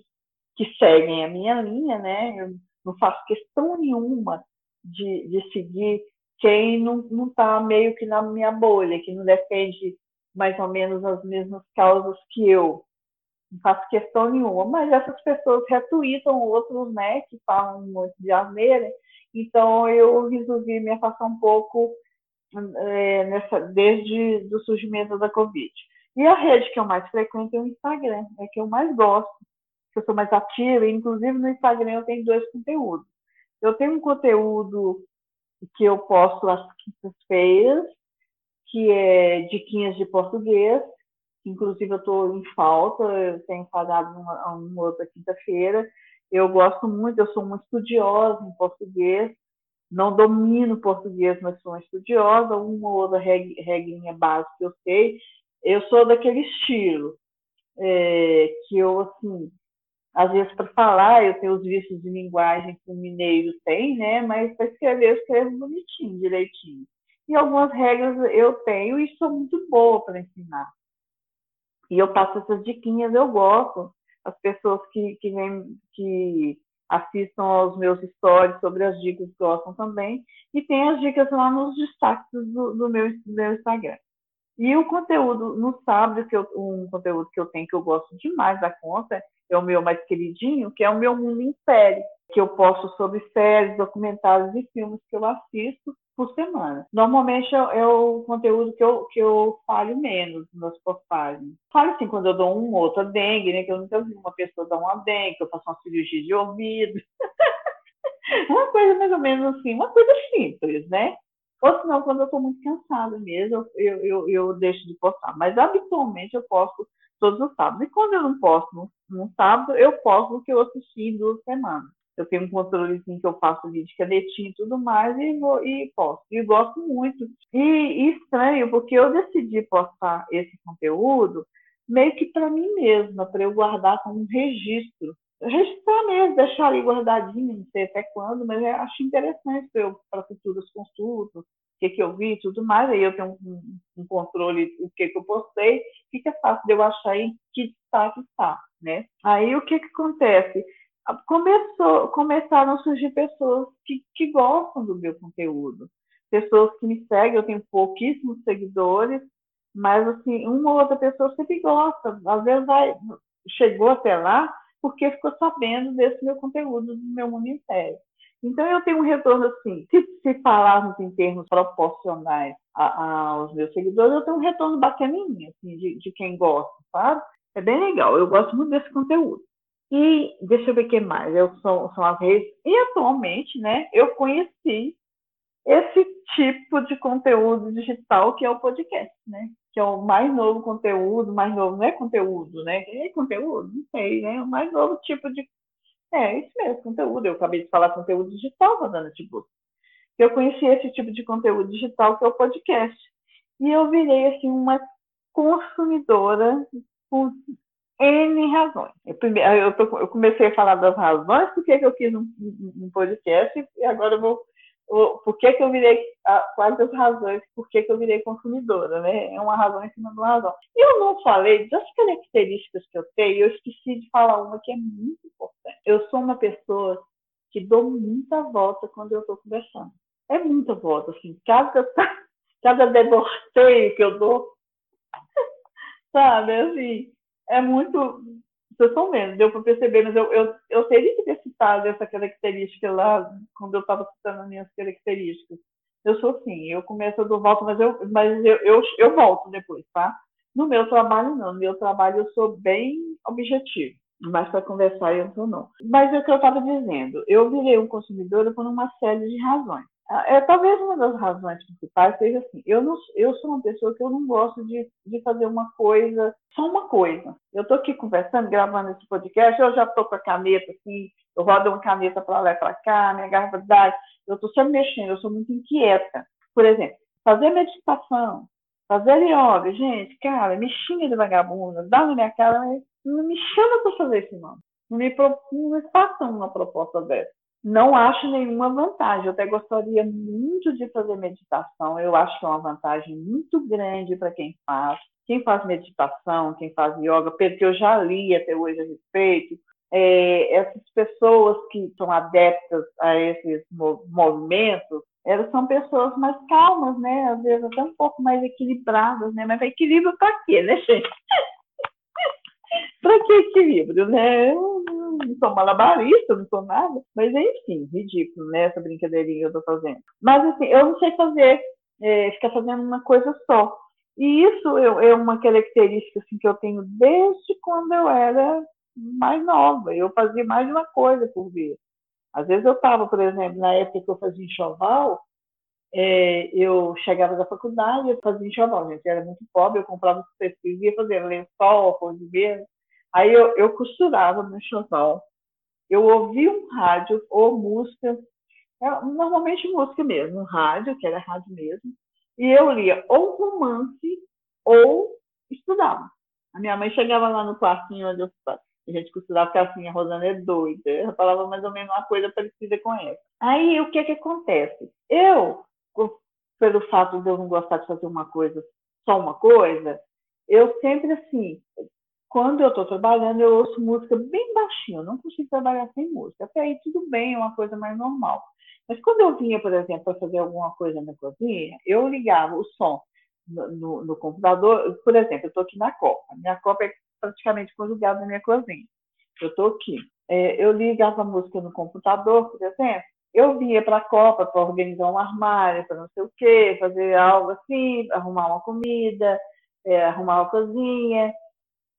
[0.55, 2.35] que seguem a minha linha, né?
[2.39, 2.53] Eu
[2.85, 4.43] não faço questão nenhuma
[4.83, 6.03] de, de seguir
[6.37, 9.97] quem não está meio que na minha bolha, que não defende
[10.35, 12.83] mais ou menos as mesmas causas que eu.
[13.51, 18.89] Não faço questão nenhuma, mas essas pessoas retweetam outros, né, que falam muito de asneira,
[19.33, 21.91] então eu resolvi me afastar um pouco
[22.55, 25.71] é, nessa, desde o surgimento da Covid.
[26.15, 29.29] E a rede que eu mais frequento é o Instagram, é que eu mais gosto,
[29.93, 33.05] que eu sou mais ativa, inclusive no Instagram eu tenho dois conteúdos.
[33.61, 35.03] Eu tenho um conteúdo
[35.75, 37.85] que eu posto às quintas-feiras,
[38.67, 40.81] que é diquinhas de português.
[41.45, 45.89] Inclusive, eu estou em falta, eu tenho pagado uma, uma outra quinta-feira.
[46.31, 49.31] Eu gosto muito, eu sou muito estudiosa em português.
[49.91, 52.55] Não domino português, mas sou uma estudiosa.
[52.55, 55.17] Uma ou outra regrinha básica eu sei.
[55.63, 57.15] Eu sou daquele estilo
[57.79, 59.51] é, que eu, assim,
[60.15, 64.21] às vezes para falar eu tenho os vícios de linguagem que o mineiro tem, né?
[64.21, 66.85] Mas para escrever eu escrevo bonitinho, direitinho
[67.29, 70.67] e algumas regras eu tenho e sou muito boa para ensinar.
[71.89, 73.91] E eu passo essas diquinhas, eu gosto.
[74.23, 76.57] As pessoas que, que, vem, que
[76.89, 80.23] assistam aos meus stories sobre as dicas gostam também.
[80.53, 83.97] E tem as dicas lá nos destaques do, do, meu, do meu Instagram.
[84.57, 88.15] E o conteúdo no sábado, que eu, um conteúdo que eu tenho que eu gosto
[88.17, 92.03] demais da conta, é o meu mais queridinho, que é o meu Mundo em Série,
[92.31, 96.85] que eu posto sobre séries, documentários e filmes que eu assisto por semana.
[96.91, 101.55] Normalmente é, é, o conteúdo que eu, que eu falho menos nas postagens.
[101.71, 103.63] Falo assim quando eu dou um outro dengue, né?
[103.63, 106.33] Que eu nunca vi uma pessoa dar uma dengue, que eu faço uma cirurgia de
[106.33, 106.99] ouvido.
[108.49, 111.15] uma coisa mais ou menos assim, uma coisa simples, né?
[111.61, 115.37] Ou senão, quando eu estou muito cansada mesmo, eu, eu, eu deixo de postar.
[115.37, 116.87] Mas habitualmente eu posto
[117.19, 117.87] todos os sábados.
[117.87, 121.17] E quando eu não posto no, no sábado, eu posto o que eu assisti em
[121.17, 125.39] duas semanas eu tenho um controlezinho que eu faço de canetinha e tudo mais e,
[125.39, 126.25] vou, e posto.
[126.29, 127.25] E gosto muito.
[127.53, 131.45] E, e estranho, porque eu decidi postar esse conteúdo
[131.87, 135.15] meio que para mim mesma, para eu guardar como um registro.
[135.41, 139.69] Registrar mesmo, deixar ali guardadinho, não sei até quando, mas acho interessante
[140.11, 141.45] para futuras consultas,
[141.79, 142.89] que, que eu vi e tudo mais.
[142.89, 146.83] Aí eu tenho um, um controle o que, que eu postei, fica fácil de eu
[146.83, 148.59] achar em que destaque está.
[148.81, 149.05] Né?
[149.23, 150.63] Aí o que, que acontece?
[151.25, 155.89] começou, começaram a surgir pessoas que, que gostam do meu conteúdo.
[156.29, 159.21] Pessoas que me seguem, eu tenho pouquíssimos seguidores,
[159.73, 162.21] mas assim, uma ou outra pessoa sempre gosta.
[162.25, 162.95] Às vezes vai,
[163.57, 167.97] chegou até lá porque ficou sabendo desse meu conteúdo, do meu inteiro.
[168.43, 173.53] Então eu tenho um retorno assim, se, se falarmos em termos proporcionais a, a, aos
[173.53, 177.21] meus seguidores, eu tenho um retorno bacaninho, assim, de, de quem gosta, sabe?
[177.55, 179.41] É bem legal, eu gosto muito desse conteúdo.
[179.91, 181.35] E deixa eu ver o que mais.
[181.35, 182.47] Eu sou, são as redes.
[182.63, 184.95] E atualmente, né, eu conheci
[185.65, 189.49] esse tipo de conteúdo digital que é o podcast, né?
[189.73, 192.81] Que é o mais novo conteúdo, mais novo, não é conteúdo, né?
[192.87, 193.71] É conteúdo?
[193.73, 194.41] Não sei, né?
[194.41, 195.47] O mais novo tipo de.
[196.13, 197.25] É, isso mesmo, conteúdo.
[197.25, 199.45] Eu acabei de falar conteúdo digital, Rodana Tipo.
[200.17, 202.97] Eu conheci esse tipo de conteúdo digital que é o podcast.
[203.59, 204.79] E eu virei, assim, uma
[205.33, 206.67] consumidora
[207.99, 208.93] N razões.
[209.05, 213.67] Eu, tô, eu, comecei a falar das razões por que eu quis um, um, podcast
[213.77, 214.41] e agora eu vou.
[215.23, 216.01] por que, que eu virei.
[216.55, 219.33] Quais as razões por que, que eu virei consumidora, né?
[219.33, 220.53] É uma razão em cima de uma razão.
[220.75, 224.75] Eu não falei das características que eu tenho, eu esqueci de falar uma que é
[224.75, 225.58] muito importante.
[225.89, 227.03] Eu sou uma pessoa
[227.51, 229.91] que dou muita volta quando eu estou conversando.
[230.29, 231.35] É muita volta, assim.
[231.47, 231.83] Cada,
[232.61, 234.53] cada deborteio que eu dou,
[236.13, 236.53] sabe?
[236.53, 237.11] Assim
[237.49, 238.23] é muito.
[238.77, 242.05] Vocês estão vendo, deu para perceber, mas eu, eu, eu teria que ter citado essa
[242.05, 245.57] característica lá, quando eu estava citando as minhas características.
[246.05, 249.49] Eu sou assim, eu começo, eu dou volta, mas eu, mas eu, eu, eu volto
[249.49, 250.15] depois, tá?
[250.55, 251.51] No meu trabalho, não.
[251.51, 253.98] No meu trabalho, eu sou bem objetivo.
[254.21, 255.69] Mas para conversar, eu sou não.
[255.89, 257.23] Mas é o que eu estava dizendo.
[257.27, 259.85] Eu virei um consumidor por uma série de razões.
[260.27, 264.03] é, talvez uma das razões principais seja assim, eu, não, eu sou uma pessoa que
[264.03, 267.35] eu não gosto de, de fazer uma coisa, só uma coisa.
[267.53, 271.43] Eu estou aqui conversando, gravando esse podcast, eu já estou com a caneta assim, eu
[271.43, 275.11] rodo uma caneta para lá e para cá, minha garrafa d'água, eu estou sempre mexendo,
[275.11, 276.25] eu sou muito inquieta.
[276.53, 278.47] Por exemplo, fazer meditação,
[278.87, 283.37] fazer yoga, gente, cara, me xinga de vagabunda, dá na minha cara, mas não me
[283.55, 284.57] chama para fazer isso não.
[284.89, 287.31] Não me, não me façam uma proposta dessa
[287.63, 289.25] não acho nenhuma vantagem.
[289.25, 291.99] Eu até gostaria muito de fazer meditação.
[291.99, 294.99] Eu acho que é uma vantagem muito grande para quem faz.
[295.25, 299.59] Quem faz meditação, quem faz yoga, porque eu já li até hoje a respeito,
[299.91, 307.25] é, essas pessoas que são adeptas a esses movimentos, elas são pessoas mais calmas, né?
[307.31, 309.45] Às vezes até um pouco mais equilibradas, né?
[309.45, 311.09] Mas equilíbrio para quê, né, gente?
[313.01, 314.51] para que equilíbrio, né?
[314.51, 318.63] Eu não sou malabarista, não sou nada, mas enfim, ridículo, né?
[318.63, 319.99] Essa brincadeirinha que eu tô fazendo.
[320.21, 321.61] Mas assim, eu não sei fazer,
[322.01, 323.77] é, ficar fazendo uma coisa só.
[324.17, 328.61] E isso é uma característica assim, que eu tenho desde quando eu era
[328.95, 329.95] mais nova.
[329.95, 331.77] Eu fazia mais de uma coisa por vez.
[332.33, 335.21] Às vezes eu estava, por exemplo, na época que eu fazia enxoval,
[335.93, 340.19] é, eu chegava da faculdade, eu fazia enxoval, gente, eu era muito pobre, eu comprava
[340.19, 342.65] os tecidos, ia fazer lençol, coisa de ver.
[343.13, 345.23] Aí eu, eu costurava no enxoval,
[345.89, 348.17] eu ouvia um rádio ou música,
[348.81, 351.91] é, normalmente música mesmo, rádio, que era rádio mesmo,
[352.37, 354.19] e eu lia ou romance
[354.63, 355.09] ou
[355.49, 356.09] estudava.
[356.53, 358.29] A minha mãe chegava lá no quartinho onde eu
[358.89, 360.89] a gente costurava porque assim, a Rosana é doida.
[360.89, 363.19] Ela falava mais ou menos uma coisa parecida com essa.
[363.39, 364.91] Aí, o que que acontece?
[365.09, 365.63] Eu,
[366.59, 368.63] pelo fato de eu não gostar de fazer uma coisa,
[369.05, 369.99] só uma coisa,
[370.47, 371.61] eu sempre, assim,
[372.29, 374.99] quando eu estou trabalhando, eu ouço música bem baixinho.
[374.99, 376.45] Eu não consigo trabalhar sem música.
[376.45, 378.43] Até aí, tudo bem, é uma coisa mais normal.
[378.87, 382.63] Mas quando eu vinha, por exemplo, para fazer alguma coisa na cozinha, eu ligava o
[382.63, 383.01] som
[383.47, 384.99] no, no, no computador.
[385.03, 386.35] Por exemplo, eu estou aqui na Copa.
[386.35, 388.85] Minha Copa é praticamente conjugada na minha cozinha.
[389.41, 389.97] Eu estou aqui.
[390.29, 394.61] É, eu ligava a música no computador, por exemplo, eu vinha para a Copa para
[394.61, 399.39] organizar um armário, para não sei o quê, fazer algo assim, arrumar uma comida,
[399.85, 401.33] é, arrumar uma cozinha.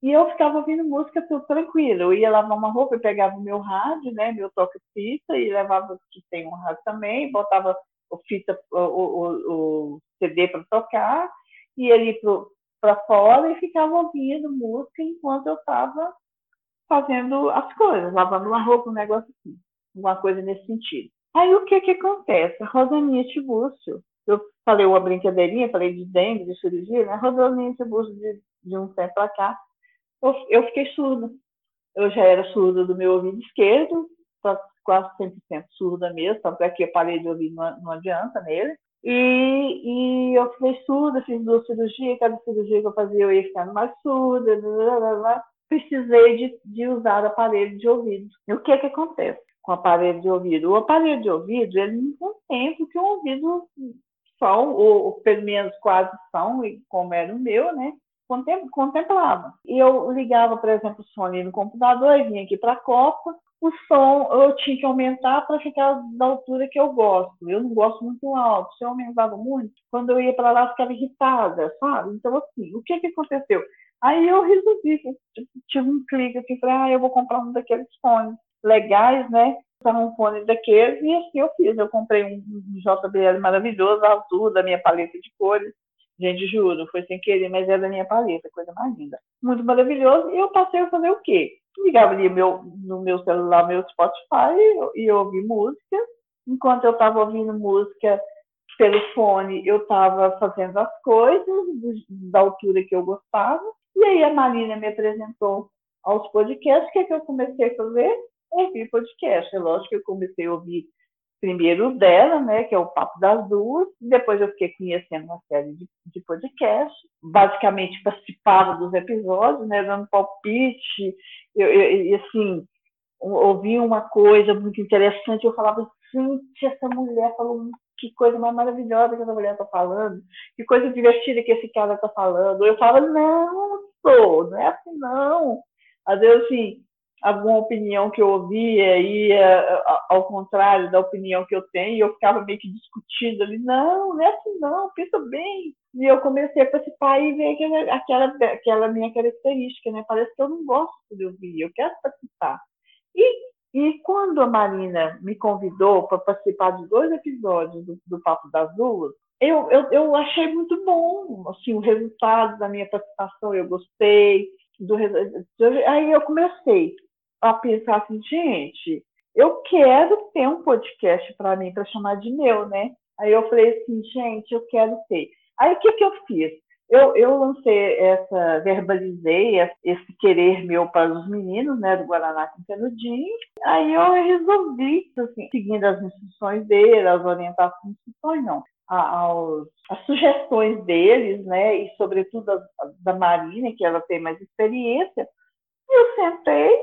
[0.03, 2.05] E eu ficava ouvindo música tudo tranquilo.
[2.05, 5.99] Eu ia lavar uma roupa e pegava o meu rádio, né, meu toque-fita, e levava,
[6.11, 7.77] que tem um rádio também, botava
[8.11, 9.53] o, fita, o, o,
[9.97, 11.31] o CD para tocar,
[11.77, 12.19] ia ali
[12.81, 16.14] para fora e ficava ouvindo música enquanto eu estava
[16.88, 19.57] fazendo as coisas, lavando uma roupa, um negócio assim,
[19.95, 21.11] alguma coisa nesse sentido.
[21.35, 22.62] Aí o que que acontece?
[22.62, 27.14] A Rosaninha Tibúrcio, eu falei uma brincadeirinha, falei de dengue, de cirurgia, né?
[27.16, 29.59] Rosaninha Tibúrcio, de, de um tempo para cá,
[30.23, 31.31] eu, eu fiquei surda.
[31.97, 34.09] Eu já era surda do meu ouvido esquerdo,
[34.85, 38.77] quase 100% surda mesmo, tanto é que eu parei de ouvir, não, não adianta nele.
[39.03, 39.12] E,
[40.33, 43.73] e eu fiquei surda, fiz duas cirurgias, cada cirurgia que eu fazia eu ia ficando
[43.73, 45.45] mais surda, blá, blá, blá.
[45.69, 48.29] precisei de, de usar aparelho de ouvido.
[48.47, 50.70] E o que é que acontece com o aparelho de ouvido?
[50.70, 53.68] O aparelho de ouvido, ele não contempla que um ouvido
[54.38, 57.92] são, ou, ou pelo menos quase são, como era o meu, né?
[58.70, 59.53] contemplava.
[59.66, 62.77] E eu ligava, por exemplo, o som ali no computador e vinha aqui para a
[62.77, 63.35] Copa.
[63.61, 67.37] O som eu tinha que aumentar para ficar da altura que eu gosto.
[67.49, 68.73] Eu não gosto muito alto.
[68.77, 72.14] Se eu aumentava muito, quando eu ia para lá, eu ficava irritada, sabe?
[72.14, 73.62] Então, assim, o que, que aconteceu?
[74.03, 75.03] Aí eu resolvi,
[75.68, 79.57] tive um clique aqui, falei, ah, eu vou comprar um daqueles fones legais, né?
[79.81, 81.77] Usar um fone daqueles, e assim eu fiz.
[81.77, 82.42] Eu comprei um
[82.81, 85.73] JBL maravilhoso, azul, da minha paleta de cores.
[86.18, 89.18] Gente, juro, foi sem querer, mas é da minha paleta, coisa mais linda.
[89.42, 90.31] Muito maravilhoso.
[90.31, 91.57] E eu passei a fazer o quê?
[91.79, 94.55] Ligava ali meu, no meu celular, meu Spotify,
[94.94, 95.96] e, e ouvi música.
[96.46, 98.20] Enquanto eu estava ouvindo música
[98.77, 101.46] pelo fone, eu estava fazendo as coisas
[102.31, 103.62] da altura que eu gostava.
[103.96, 105.70] E aí a Marina me apresentou
[106.03, 106.88] aos podcasts.
[106.88, 108.18] O que, é que eu comecei a fazer?
[108.51, 109.55] Ouvir podcast.
[109.55, 110.87] É lógico que eu comecei a ouvir
[111.41, 115.73] primeiro dela, né, que é o Papo das Duas, depois eu fiquei conhecendo uma série
[115.73, 121.17] de, de podcasts, basicamente participava dos episódios, né, dando palpite,
[121.57, 122.63] e assim,
[123.19, 129.17] ouvi uma coisa muito interessante, eu falava, gente, essa mulher falou que coisa mais maravilhosa
[129.17, 130.23] que essa mulher está falando,
[130.57, 132.65] que coisa divertida que esse cara está falando.
[132.65, 135.61] Eu falava, não, sou, não é assim não.
[136.07, 136.83] Às vezes, assim,
[137.23, 139.33] alguma opinião que eu ouvia e
[140.08, 144.23] ao contrário da opinião que eu tenho, eu ficava meio que discutindo ali, não, não
[144.23, 145.75] é assim não, pensa bem.
[145.94, 150.04] E eu comecei a participar e ver aquela, aquela, aquela minha característica, né?
[150.06, 152.58] Parece que eu não gosto de ouvir, eu quero participar.
[153.14, 158.50] E E quando a Marina me convidou para participar de dois episódios do, do Papo
[158.50, 163.68] das Duas, eu, eu, eu achei muito bom assim, o resultado da minha participação, eu
[163.68, 164.48] gostei.
[164.79, 164.96] Do,
[165.87, 166.96] aí eu comecei
[167.41, 172.69] a pensar assim, gente, eu quero ter um podcast para mim, para chamar de meu,
[172.69, 172.93] né?
[173.19, 175.31] Aí eu falei assim, gente, eu quero ter.
[175.59, 176.53] Aí o que, que eu fiz?
[176.88, 182.65] Eu, eu lancei essa, verbalizei esse querer meu para os meninos, né, do Guaraná com
[182.67, 183.33] Canudinho.
[183.65, 190.85] Aí eu resolvi, assim, seguindo as instruções dele, as orientações, instruções não, aos, as sugestões
[190.85, 192.61] deles, né, e sobretudo a,
[193.05, 195.29] da Marina, que ela tem mais experiência,
[195.88, 196.77] eu sentei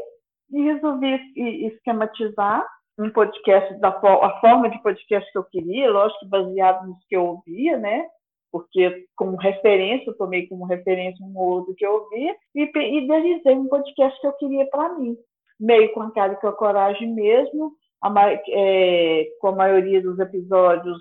[0.52, 1.20] e resolvi
[1.68, 2.66] esquematizar
[3.00, 7.26] um podcast da a forma de podcast que eu queria, lógico baseado nos que eu
[7.26, 8.08] ouvia, né?
[8.52, 12.64] Porque como referência, eu tomei como referência um ou outro que eu ouvia e
[12.98, 15.16] idealizei um podcast que eu queria para mim,
[15.60, 18.12] meio com a cara e com a coragem mesmo, a,
[18.50, 20.98] é, com a maioria dos episódios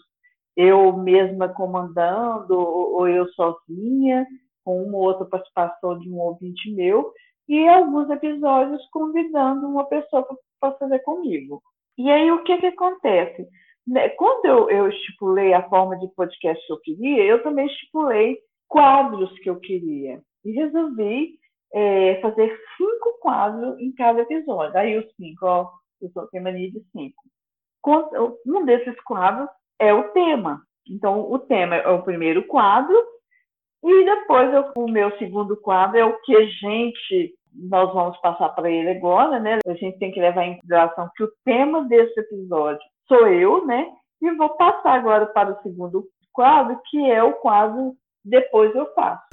[0.56, 4.26] eu mesma comandando ou, ou eu sozinha,
[4.64, 7.12] com uma ou outra participação de um ouvinte meu,
[7.48, 10.26] e alguns episódios convidando uma pessoa
[10.60, 11.62] para fazer comigo.
[11.98, 13.46] E aí o que, que acontece?
[13.86, 18.38] Né, quando eu, eu estipulei a forma de podcast que eu queria, eu também estipulei
[18.68, 20.20] quadros que eu queria.
[20.44, 21.38] E resolvi
[21.72, 24.76] é, fazer cinco quadros em cada episódio.
[24.76, 25.70] Aí os cinco, ó,
[26.00, 27.22] eu tenho mania de cinco.
[28.46, 30.62] Um desses quadros é o tema.
[30.88, 32.96] Então, o tema é o primeiro quadro,
[33.88, 38.50] e depois eu, o meu segundo quadro é o que a gente nós vamos passar
[38.50, 39.60] para ele agora, né?
[39.66, 43.86] A gente tem que levar em consideração que o tema desse episódio sou eu, né?
[44.20, 49.24] E vou passar agora para o segundo quadro, que é o quadro Depois Eu Faço.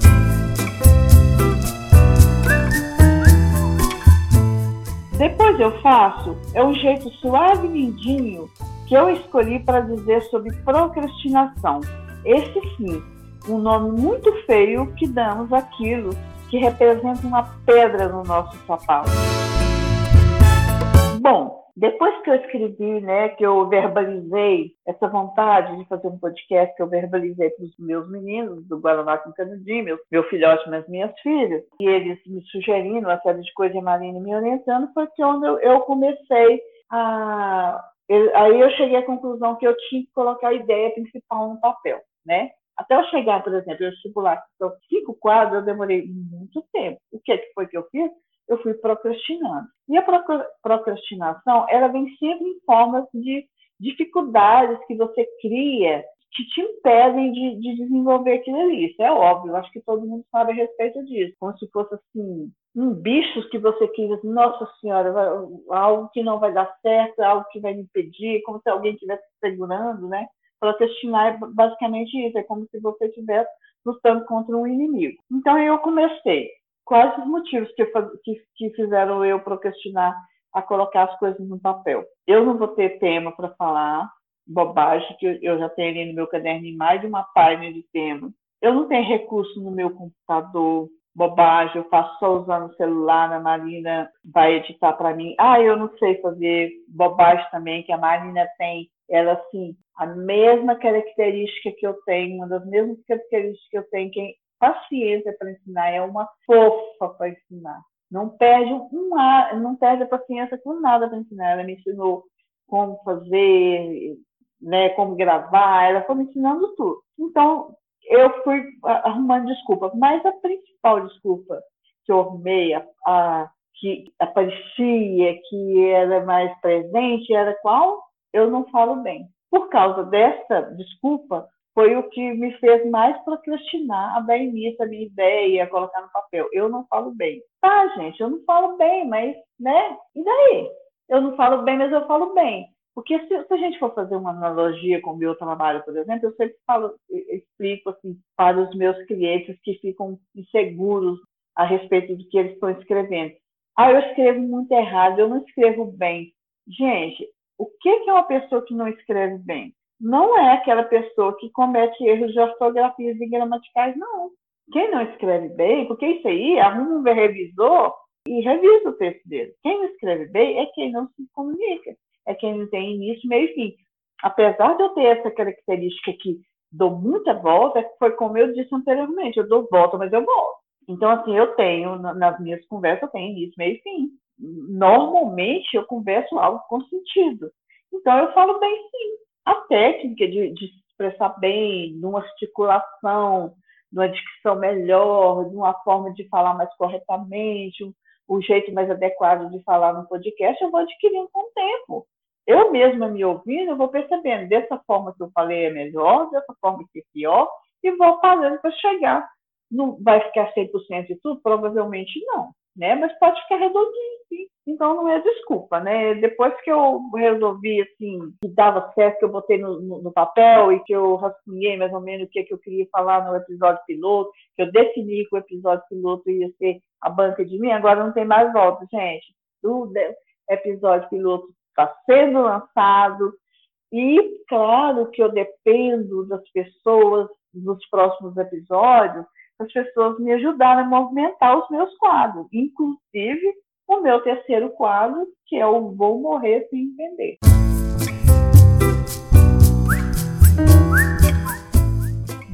[5.17, 8.47] Depois eu faço é um jeito suave e lindinho
[8.87, 11.81] que eu escolhi para dizer sobre procrastinação.
[12.25, 13.01] Esse sim,
[13.47, 16.11] um nome muito feio que damos àquilo
[16.49, 19.09] que representa uma pedra no nosso sapato.
[21.19, 26.75] Bom, depois que eu escrevi, né, que eu verbalizei essa vontade de fazer um podcast,
[26.75, 30.87] que eu verbalizei para os meus meninos do Guaraná com Canudinho, meu, meu filhote, mas
[30.87, 34.93] minhas filhas, e eles me sugerindo uma série de coisas, e a Marina me orientando,
[34.93, 37.83] foi que onde eu, eu comecei a...
[38.07, 41.59] Eu, aí eu cheguei à conclusão que eu tinha que colocar a ideia principal no
[41.59, 42.51] papel, né?
[42.77, 44.43] Até eu chegar, por exemplo, eu estipular
[44.89, 46.99] cinco quadros, eu demorei muito tempo.
[47.11, 48.11] O que foi que eu fiz?
[48.47, 49.67] Eu fui procrastinando.
[49.87, 50.05] E a
[50.61, 53.45] procrastinação, ela vem sempre em formas de
[53.79, 56.03] dificuldades que você cria
[56.33, 58.87] que te impedem de, de, desenvolver aquilo ali.
[58.87, 61.35] Isso é óbvio, acho que todo mundo sabe a respeito disso.
[61.39, 65.13] Como se fosse assim, um bicho que você quis, nossa senhora,
[65.69, 69.23] algo que não vai dar certo, algo que vai me impedir, como se alguém estivesse
[69.39, 70.27] segurando, né?
[70.63, 73.51] Procrastinar é basicamente isso, é como se você estivesse
[73.85, 75.21] lutando contra um inimigo.
[75.29, 76.49] Então eu comecei.
[76.85, 77.85] Quais os motivos que,
[78.23, 80.15] que, que fizeram eu procrastinar
[80.53, 82.05] a colocar as coisas no papel?
[82.25, 84.09] Eu não vou ter tema para falar,
[84.47, 88.31] bobagem, que eu já tenho ali no meu caderno mais de uma página de tema.
[88.61, 93.39] Eu não tenho recurso no meu computador, bobagem, eu faço só usando o celular, a
[93.39, 95.35] Marina vai editar para mim.
[95.39, 100.75] Ah, eu não sei fazer bobagem também, que a Marina tem ela assim, a mesma
[100.75, 105.91] característica que eu tenho, uma das mesmas características que eu tenho, quem paciência para ensinar,
[105.91, 107.81] é uma fofa para ensinar.
[108.09, 111.51] Não perde um ar, não perde a paciência com nada para ensinar.
[111.51, 112.23] Ela me ensinou
[112.67, 114.15] como fazer,
[114.61, 117.01] né, como gravar, ela foi me ensinando tudo.
[117.19, 117.75] Então,
[118.05, 121.61] eu fui arrumando desculpa, mas a principal desculpa
[122.05, 128.01] que eu arrumei, a, a que aparecia, que era mais presente, era qual?
[128.33, 129.27] eu não falo bem.
[129.49, 134.87] Por causa dessa desculpa, foi o que me fez mais procrastinar a dar início à
[134.87, 136.49] minha ideia, colocar no papel.
[136.51, 137.41] Eu não falo bem.
[137.61, 139.97] Tá, gente, eu não falo bem, mas, né?
[140.15, 140.71] E daí?
[141.09, 142.67] Eu não falo bem, mas eu falo bem.
[142.95, 146.27] Porque se, se a gente for fazer uma analogia com o meu trabalho, por exemplo,
[146.27, 151.19] eu sempre falo, explico assim, para os meus clientes que ficam inseguros
[151.55, 153.33] a respeito do que eles estão escrevendo.
[153.75, 156.31] Ah, eu escrevo muito errado, eu não escrevo bem.
[156.67, 157.27] Gente,
[157.57, 159.73] o que é uma pessoa que não escreve bem?
[159.99, 164.31] Não é aquela pessoa que comete erros de ortografia e gramaticais, não.
[164.71, 167.93] Quem não escreve bem, porque isso aí, arruma um revisor
[168.27, 169.53] e revisa o texto dele.
[169.61, 171.95] Quem não escreve bem é quem não se comunica,
[172.25, 173.75] é quem tem início, meio e fim.
[174.21, 176.39] Apesar de eu ter essa característica que
[176.71, 180.63] dou muita volta, foi como eu disse anteriormente, eu dou volta, mas eu volto.
[180.87, 184.09] Então, assim, eu tenho, nas minhas conversas, eu tenho início, meio e fim.
[184.39, 187.51] normalmente eu converso algo com sentido.
[187.93, 189.17] Então eu falo bem sim.
[189.45, 193.53] A técnica de, de expressar bem, numa articulação,
[193.91, 197.83] numa dicção melhor, de uma forma de falar mais corretamente,
[198.27, 202.07] o jeito mais adequado de falar no podcast, eu vou adquirindo com o tempo.
[202.45, 206.53] Eu mesma me ouvindo, eu vou percebendo, dessa forma que eu falei é melhor, dessa
[206.59, 207.49] forma que é pior,
[207.81, 209.29] e vou fazendo para chegar.
[209.71, 211.41] Não vai ficar 100% de tudo?
[211.41, 212.95] Provavelmente não né?
[212.95, 214.47] Mas pode ficar redondinho, sim.
[214.65, 216.15] Então não é desculpa, né?
[216.15, 220.71] Depois que eu resolvi, assim, que dava certo, que eu botei no, no, no papel
[220.71, 223.81] e que eu rascunhei mais ou menos o que, que eu queria falar no episódio
[223.85, 228.03] piloto, que eu defini que o episódio piloto ia ser a banca de mim, agora
[228.03, 229.35] não tem mais volta, gente.
[229.63, 229.91] O
[230.49, 233.33] episódio piloto está sendo lançado
[233.91, 239.25] e, claro, que eu dependo das pessoas nos próximos episódios
[239.59, 243.53] as pessoas me ajudaram a movimentar os meus quadros, inclusive
[243.87, 247.37] o meu terceiro quadro, que é o Vou Morrer Sem Entender.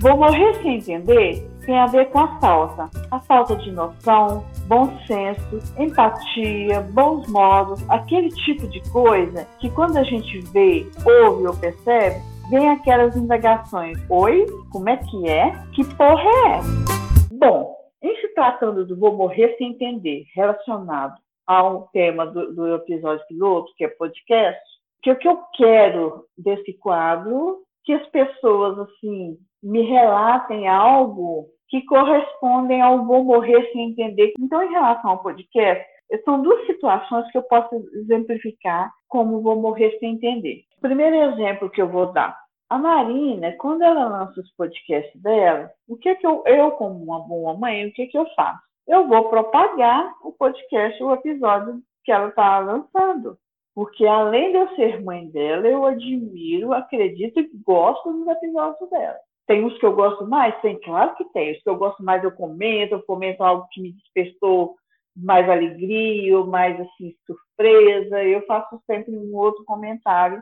[0.01, 2.89] Vou morrer sem entender tem a ver com a falta.
[3.11, 9.97] A falta de noção, bom senso, empatia, bons modos, aquele tipo de coisa que quando
[9.97, 12.19] a gente vê, ouve ou percebe,
[12.49, 13.97] vem aquelas indagações.
[14.09, 15.51] Oi, como é que é?
[15.73, 17.35] Que porra é?
[17.35, 23.25] Bom, em se tratando do Vou Morrer Sem Entender, relacionado ao tema do, do episódio
[23.27, 24.59] piloto, que é podcast,
[25.03, 31.85] que o que eu quero desse quadro, que as pessoas, assim, me relatem algo que
[31.85, 34.33] correspondem ao Vou Morrer Sem Entender.
[34.39, 35.85] Então, em relação ao podcast,
[36.23, 40.63] são duas situações que eu posso exemplificar como vou morrer sem entender.
[40.77, 42.37] O primeiro exemplo que eu vou dar.
[42.69, 47.19] A Marina, quando ela lança os podcasts dela, o que, que eu, eu, como uma
[47.19, 48.59] boa mãe, o que, que eu faço?
[48.87, 53.37] Eu vou propagar o podcast, o episódio que ela está lançando.
[53.73, 59.17] Porque além de eu ser mãe dela, eu admiro, acredito e gosto dos episódios dela.
[59.47, 60.59] Tem uns que eu gosto mais?
[60.61, 61.53] Tem, claro que tem.
[61.53, 64.75] Os que eu gosto mais eu comento, eu comento algo que me despertou
[65.15, 68.23] mais alegria mais assim surpresa.
[68.23, 70.41] Eu faço sempre um outro comentário,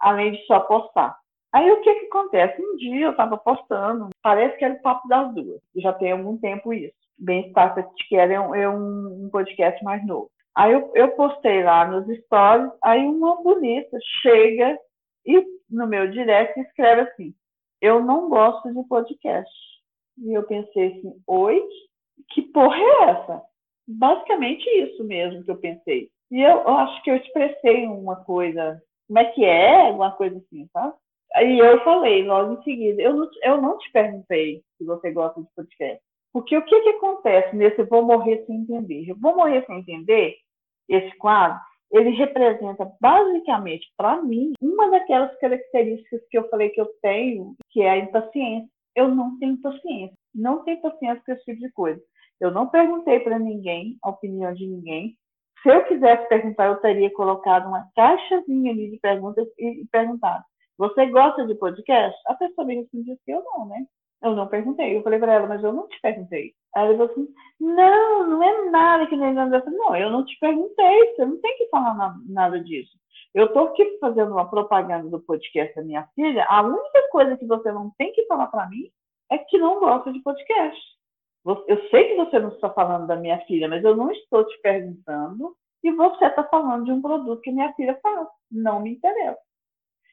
[0.00, 1.16] além de só postar.
[1.52, 2.60] Aí o que, que acontece?
[2.60, 6.36] Um dia eu estava postando, parece que era o papo das duas, já tem algum
[6.36, 6.94] tempo isso.
[7.18, 7.74] Bem-estar
[8.06, 10.30] que é, um, é um, um, podcast mais novo.
[10.54, 14.78] Aí eu, eu postei lá nos stories, aí uma bonita chega
[15.26, 17.34] e no meu direct escreve assim:
[17.80, 19.50] Eu não gosto de podcast.
[20.18, 21.62] E eu pensei assim: Oi?
[22.30, 23.42] Que porra é essa?
[23.88, 26.10] Basicamente isso mesmo que eu pensei.
[26.30, 30.36] E eu, eu acho que eu expressei uma coisa, como é que é, alguma coisa
[30.36, 30.94] assim, tá?
[31.34, 35.40] Aí eu falei logo em seguida, eu não, eu não te perguntei se você gosta
[35.40, 36.02] de podcast.
[36.32, 39.14] Porque o que, que acontece nesse Vou Morrer Sem Entender?
[39.14, 40.36] Vou Morrer Sem Entender,
[40.88, 41.58] esse quadro,
[41.90, 47.82] ele representa basicamente, para mim, uma daquelas características que eu falei que eu tenho, que
[47.82, 48.68] é a impaciência.
[48.94, 50.14] Eu não tenho paciência.
[50.34, 52.00] Não tenho paciência com esse tipo de coisa.
[52.40, 55.16] Eu não perguntei para ninguém a opinião de ninguém.
[55.62, 60.44] Se eu quisesse perguntar, eu teria colocado uma caixazinha ali de perguntas e, perguntado:
[60.78, 62.16] Você gosta de podcast?
[62.26, 63.84] A pessoa me respondeu que eu não, né?
[64.22, 64.96] Eu não perguntei.
[64.96, 66.52] Eu falei para ela, mas eu não te perguntei.
[66.76, 67.28] Aí ela falou assim:
[67.58, 69.64] Não, não é nada que nem nada.
[69.66, 71.14] Não, eu não te perguntei.
[71.14, 72.96] Você não tem que falar nada disso.
[73.34, 76.46] Eu estou aqui fazendo uma propaganda do podcast da minha filha.
[76.48, 78.90] A única coisa que você não tem que falar para mim
[79.30, 80.97] é que não gosta de podcast.
[81.44, 84.60] Eu sei que você não está falando da minha filha, mas eu não estou te
[84.60, 88.28] perguntando e você está falando de um produto que minha filha faz.
[88.50, 89.38] Não me interessa.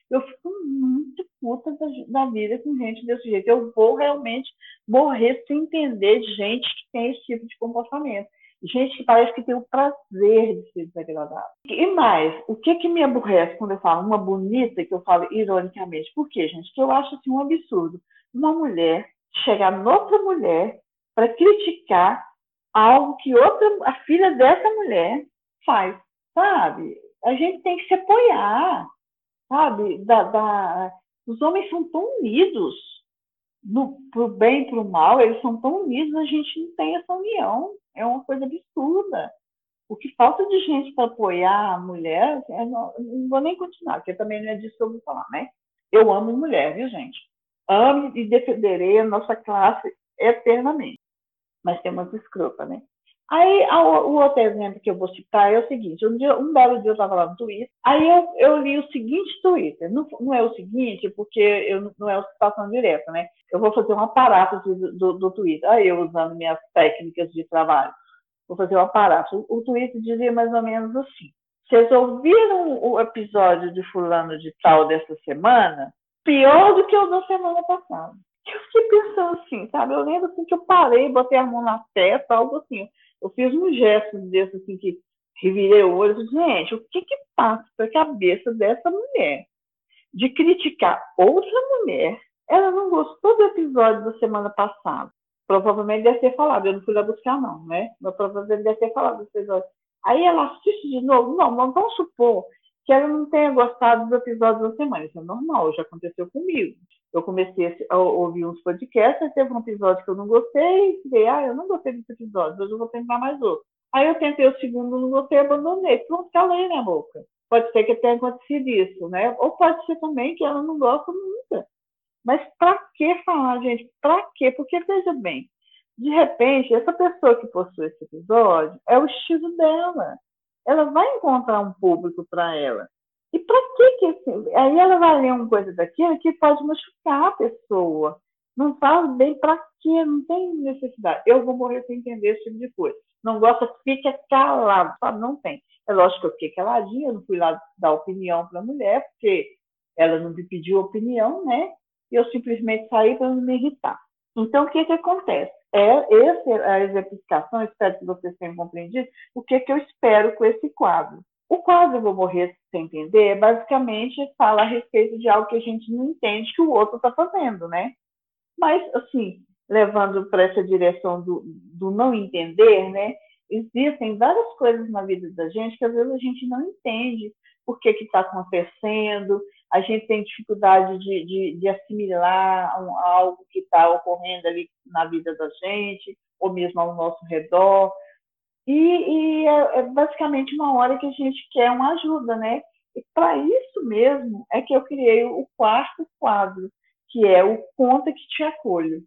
[0.09, 3.47] Eu fico muito puta da, da, vida com gente desse jeito.
[3.47, 4.49] Eu vou realmente
[4.87, 8.27] morrer sem entender gente que tem esse tipo de comportamento.
[8.63, 11.43] Gente que parece que tem o prazer de ser desagradável.
[11.65, 15.27] E mais, o que que me aborrece quando eu falo uma bonita, que eu falo
[15.31, 16.11] ironicamente?
[16.15, 16.73] Por quê, gente?
[16.73, 17.99] Que eu acho assim um absurdo.
[18.33, 19.07] Uma mulher
[19.43, 20.79] chegar noutra mulher
[21.15, 22.23] para criticar
[22.73, 25.25] algo que outra, a filha dessa mulher
[25.65, 25.97] faz,
[26.33, 26.95] sabe?
[27.23, 28.85] A gente tem que se apoiar,
[29.47, 29.97] sabe?
[29.99, 30.93] Da, da,
[31.25, 32.75] os homens são tão unidos
[33.63, 37.13] no, pro bem e pro mal, eles são tão unidos, a gente não tem essa
[37.13, 37.71] união.
[37.95, 39.31] É uma coisa absurda.
[39.87, 43.95] O que falta de gente para apoiar a mulher, é, não, não, vou nem continuar,
[43.95, 45.47] porque também não é disso que eu vou falar, né?
[45.91, 47.17] Eu amo mulher, viu, gente?
[47.69, 51.04] Amo e defenderei a nossa classe eternamente
[51.65, 52.81] mas tem umas escrotas, né?
[53.31, 56.79] Aí, o outro exemplo que eu vou citar é o seguinte: um, dia, um belo
[56.81, 59.91] dia eu estava lá no Twitter, aí eu, eu, li o seguinte Twitter.
[59.91, 63.27] Não, não é o seguinte, porque eu, não é uma citação direta, né?
[63.51, 65.67] Eu vou fazer um aparato do, do, do Twitter.
[65.67, 67.91] Aí eu usando minhas técnicas de trabalho.
[68.47, 69.43] vou fazer uma paráfrase.
[69.49, 71.31] O, o tweet dizia mais ou menos assim:
[71.67, 75.91] vocês ouviram o episódio de fulano de tal dessa semana?
[76.23, 78.13] Pior do que o da semana passada.
[78.47, 79.93] Eu fiquei pensando assim, sabe?
[79.93, 82.87] Eu lembro assim que eu parei, botei a mão na testa, algo assim.
[83.21, 84.99] Eu fiz um gesto desse assim que
[85.41, 89.45] revirei o olho gente, o que que passa pela cabeça dessa mulher?
[90.13, 92.19] De criticar outra mulher,
[92.49, 95.11] ela não gostou do episódio da semana passada.
[95.47, 97.89] Provavelmente deve ter falado, eu não fui lá buscar não, né?
[98.01, 99.67] Mas provavelmente deve ter falado do episódio.
[100.05, 102.45] Aí ela assiste de novo, não, não vamos supor
[102.85, 106.75] que ela não tenha gostado do episódio da semana, isso é normal, já aconteceu comigo.
[107.15, 111.27] Eu comecei a ouvir uns podcasts, teve um episódio que eu não gostei, e falei,
[111.27, 113.63] ah, eu não gostei desse episódio, hoje eu vou tentar mais outro.
[113.93, 115.99] Aí eu tentei o segundo, não gostei, abandonei.
[115.99, 117.23] Pronto, calei na boca.
[117.49, 119.33] Pode ser que tenha acontecido isso, né?
[119.39, 121.65] Ou pode ser também que ela não gosta nunca.
[122.25, 123.89] Mas para que falar, gente?
[124.01, 124.51] Para quê?
[124.51, 125.49] Porque, veja bem,
[125.97, 130.17] de repente, essa pessoa que possui esse episódio é o estilo dela.
[130.67, 132.89] Ela vai encontrar um público para ela.
[133.35, 134.55] E para que que assim?
[134.55, 138.19] Aí ela vai ler uma coisa daquilo que pode machucar a pessoa.
[138.55, 140.05] Não faz bem para quê?
[140.05, 141.23] Não tem necessidade.
[141.27, 145.19] Eu vou morrer sem entender esse tipo de coisa não gosta, fica calado, sabe?
[145.19, 145.61] Não tem.
[145.89, 149.03] É lógico que eu fiquei caladinha, eu não fui lá dar opinião para a mulher,
[149.09, 149.47] porque
[149.97, 151.73] ela não me pediu opinião, né?
[152.11, 153.99] E eu simplesmente saí para não me irritar.
[154.37, 155.51] Então, o que que acontece?
[155.73, 160.45] É essa a exemplificação, espero que vocês tenham compreendido, o que que eu espero com
[160.45, 161.19] esse quadro.
[161.47, 165.61] O quadro Eu Vou Morrer Sem Entender, basicamente, fala a respeito de algo que a
[165.61, 167.93] gente não entende que o outro está fazendo, né?
[168.57, 169.39] Mas, assim,
[169.69, 173.15] levando para essa direção do, do não entender, né?
[173.49, 177.31] Existem várias coisas na vida da gente que às vezes a gente não entende
[177.65, 179.41] por que está acontecendo,
[179.73, 185.05] a gente tem dificuldade de, de, de assimilar um, algo que está ocorrendo ali na
[185.05, 187.91] vida da gente, ou mesmo ao nosso redor.
[188.67, 192.61] E, e é, é, basicamente uma hora que a gente quer uma ajuda, né?
[192.95, 196.69] E para isso mesmo é que eu criei o quarto quadro,
[197.09, 199.03] que é o Conta que te acolho.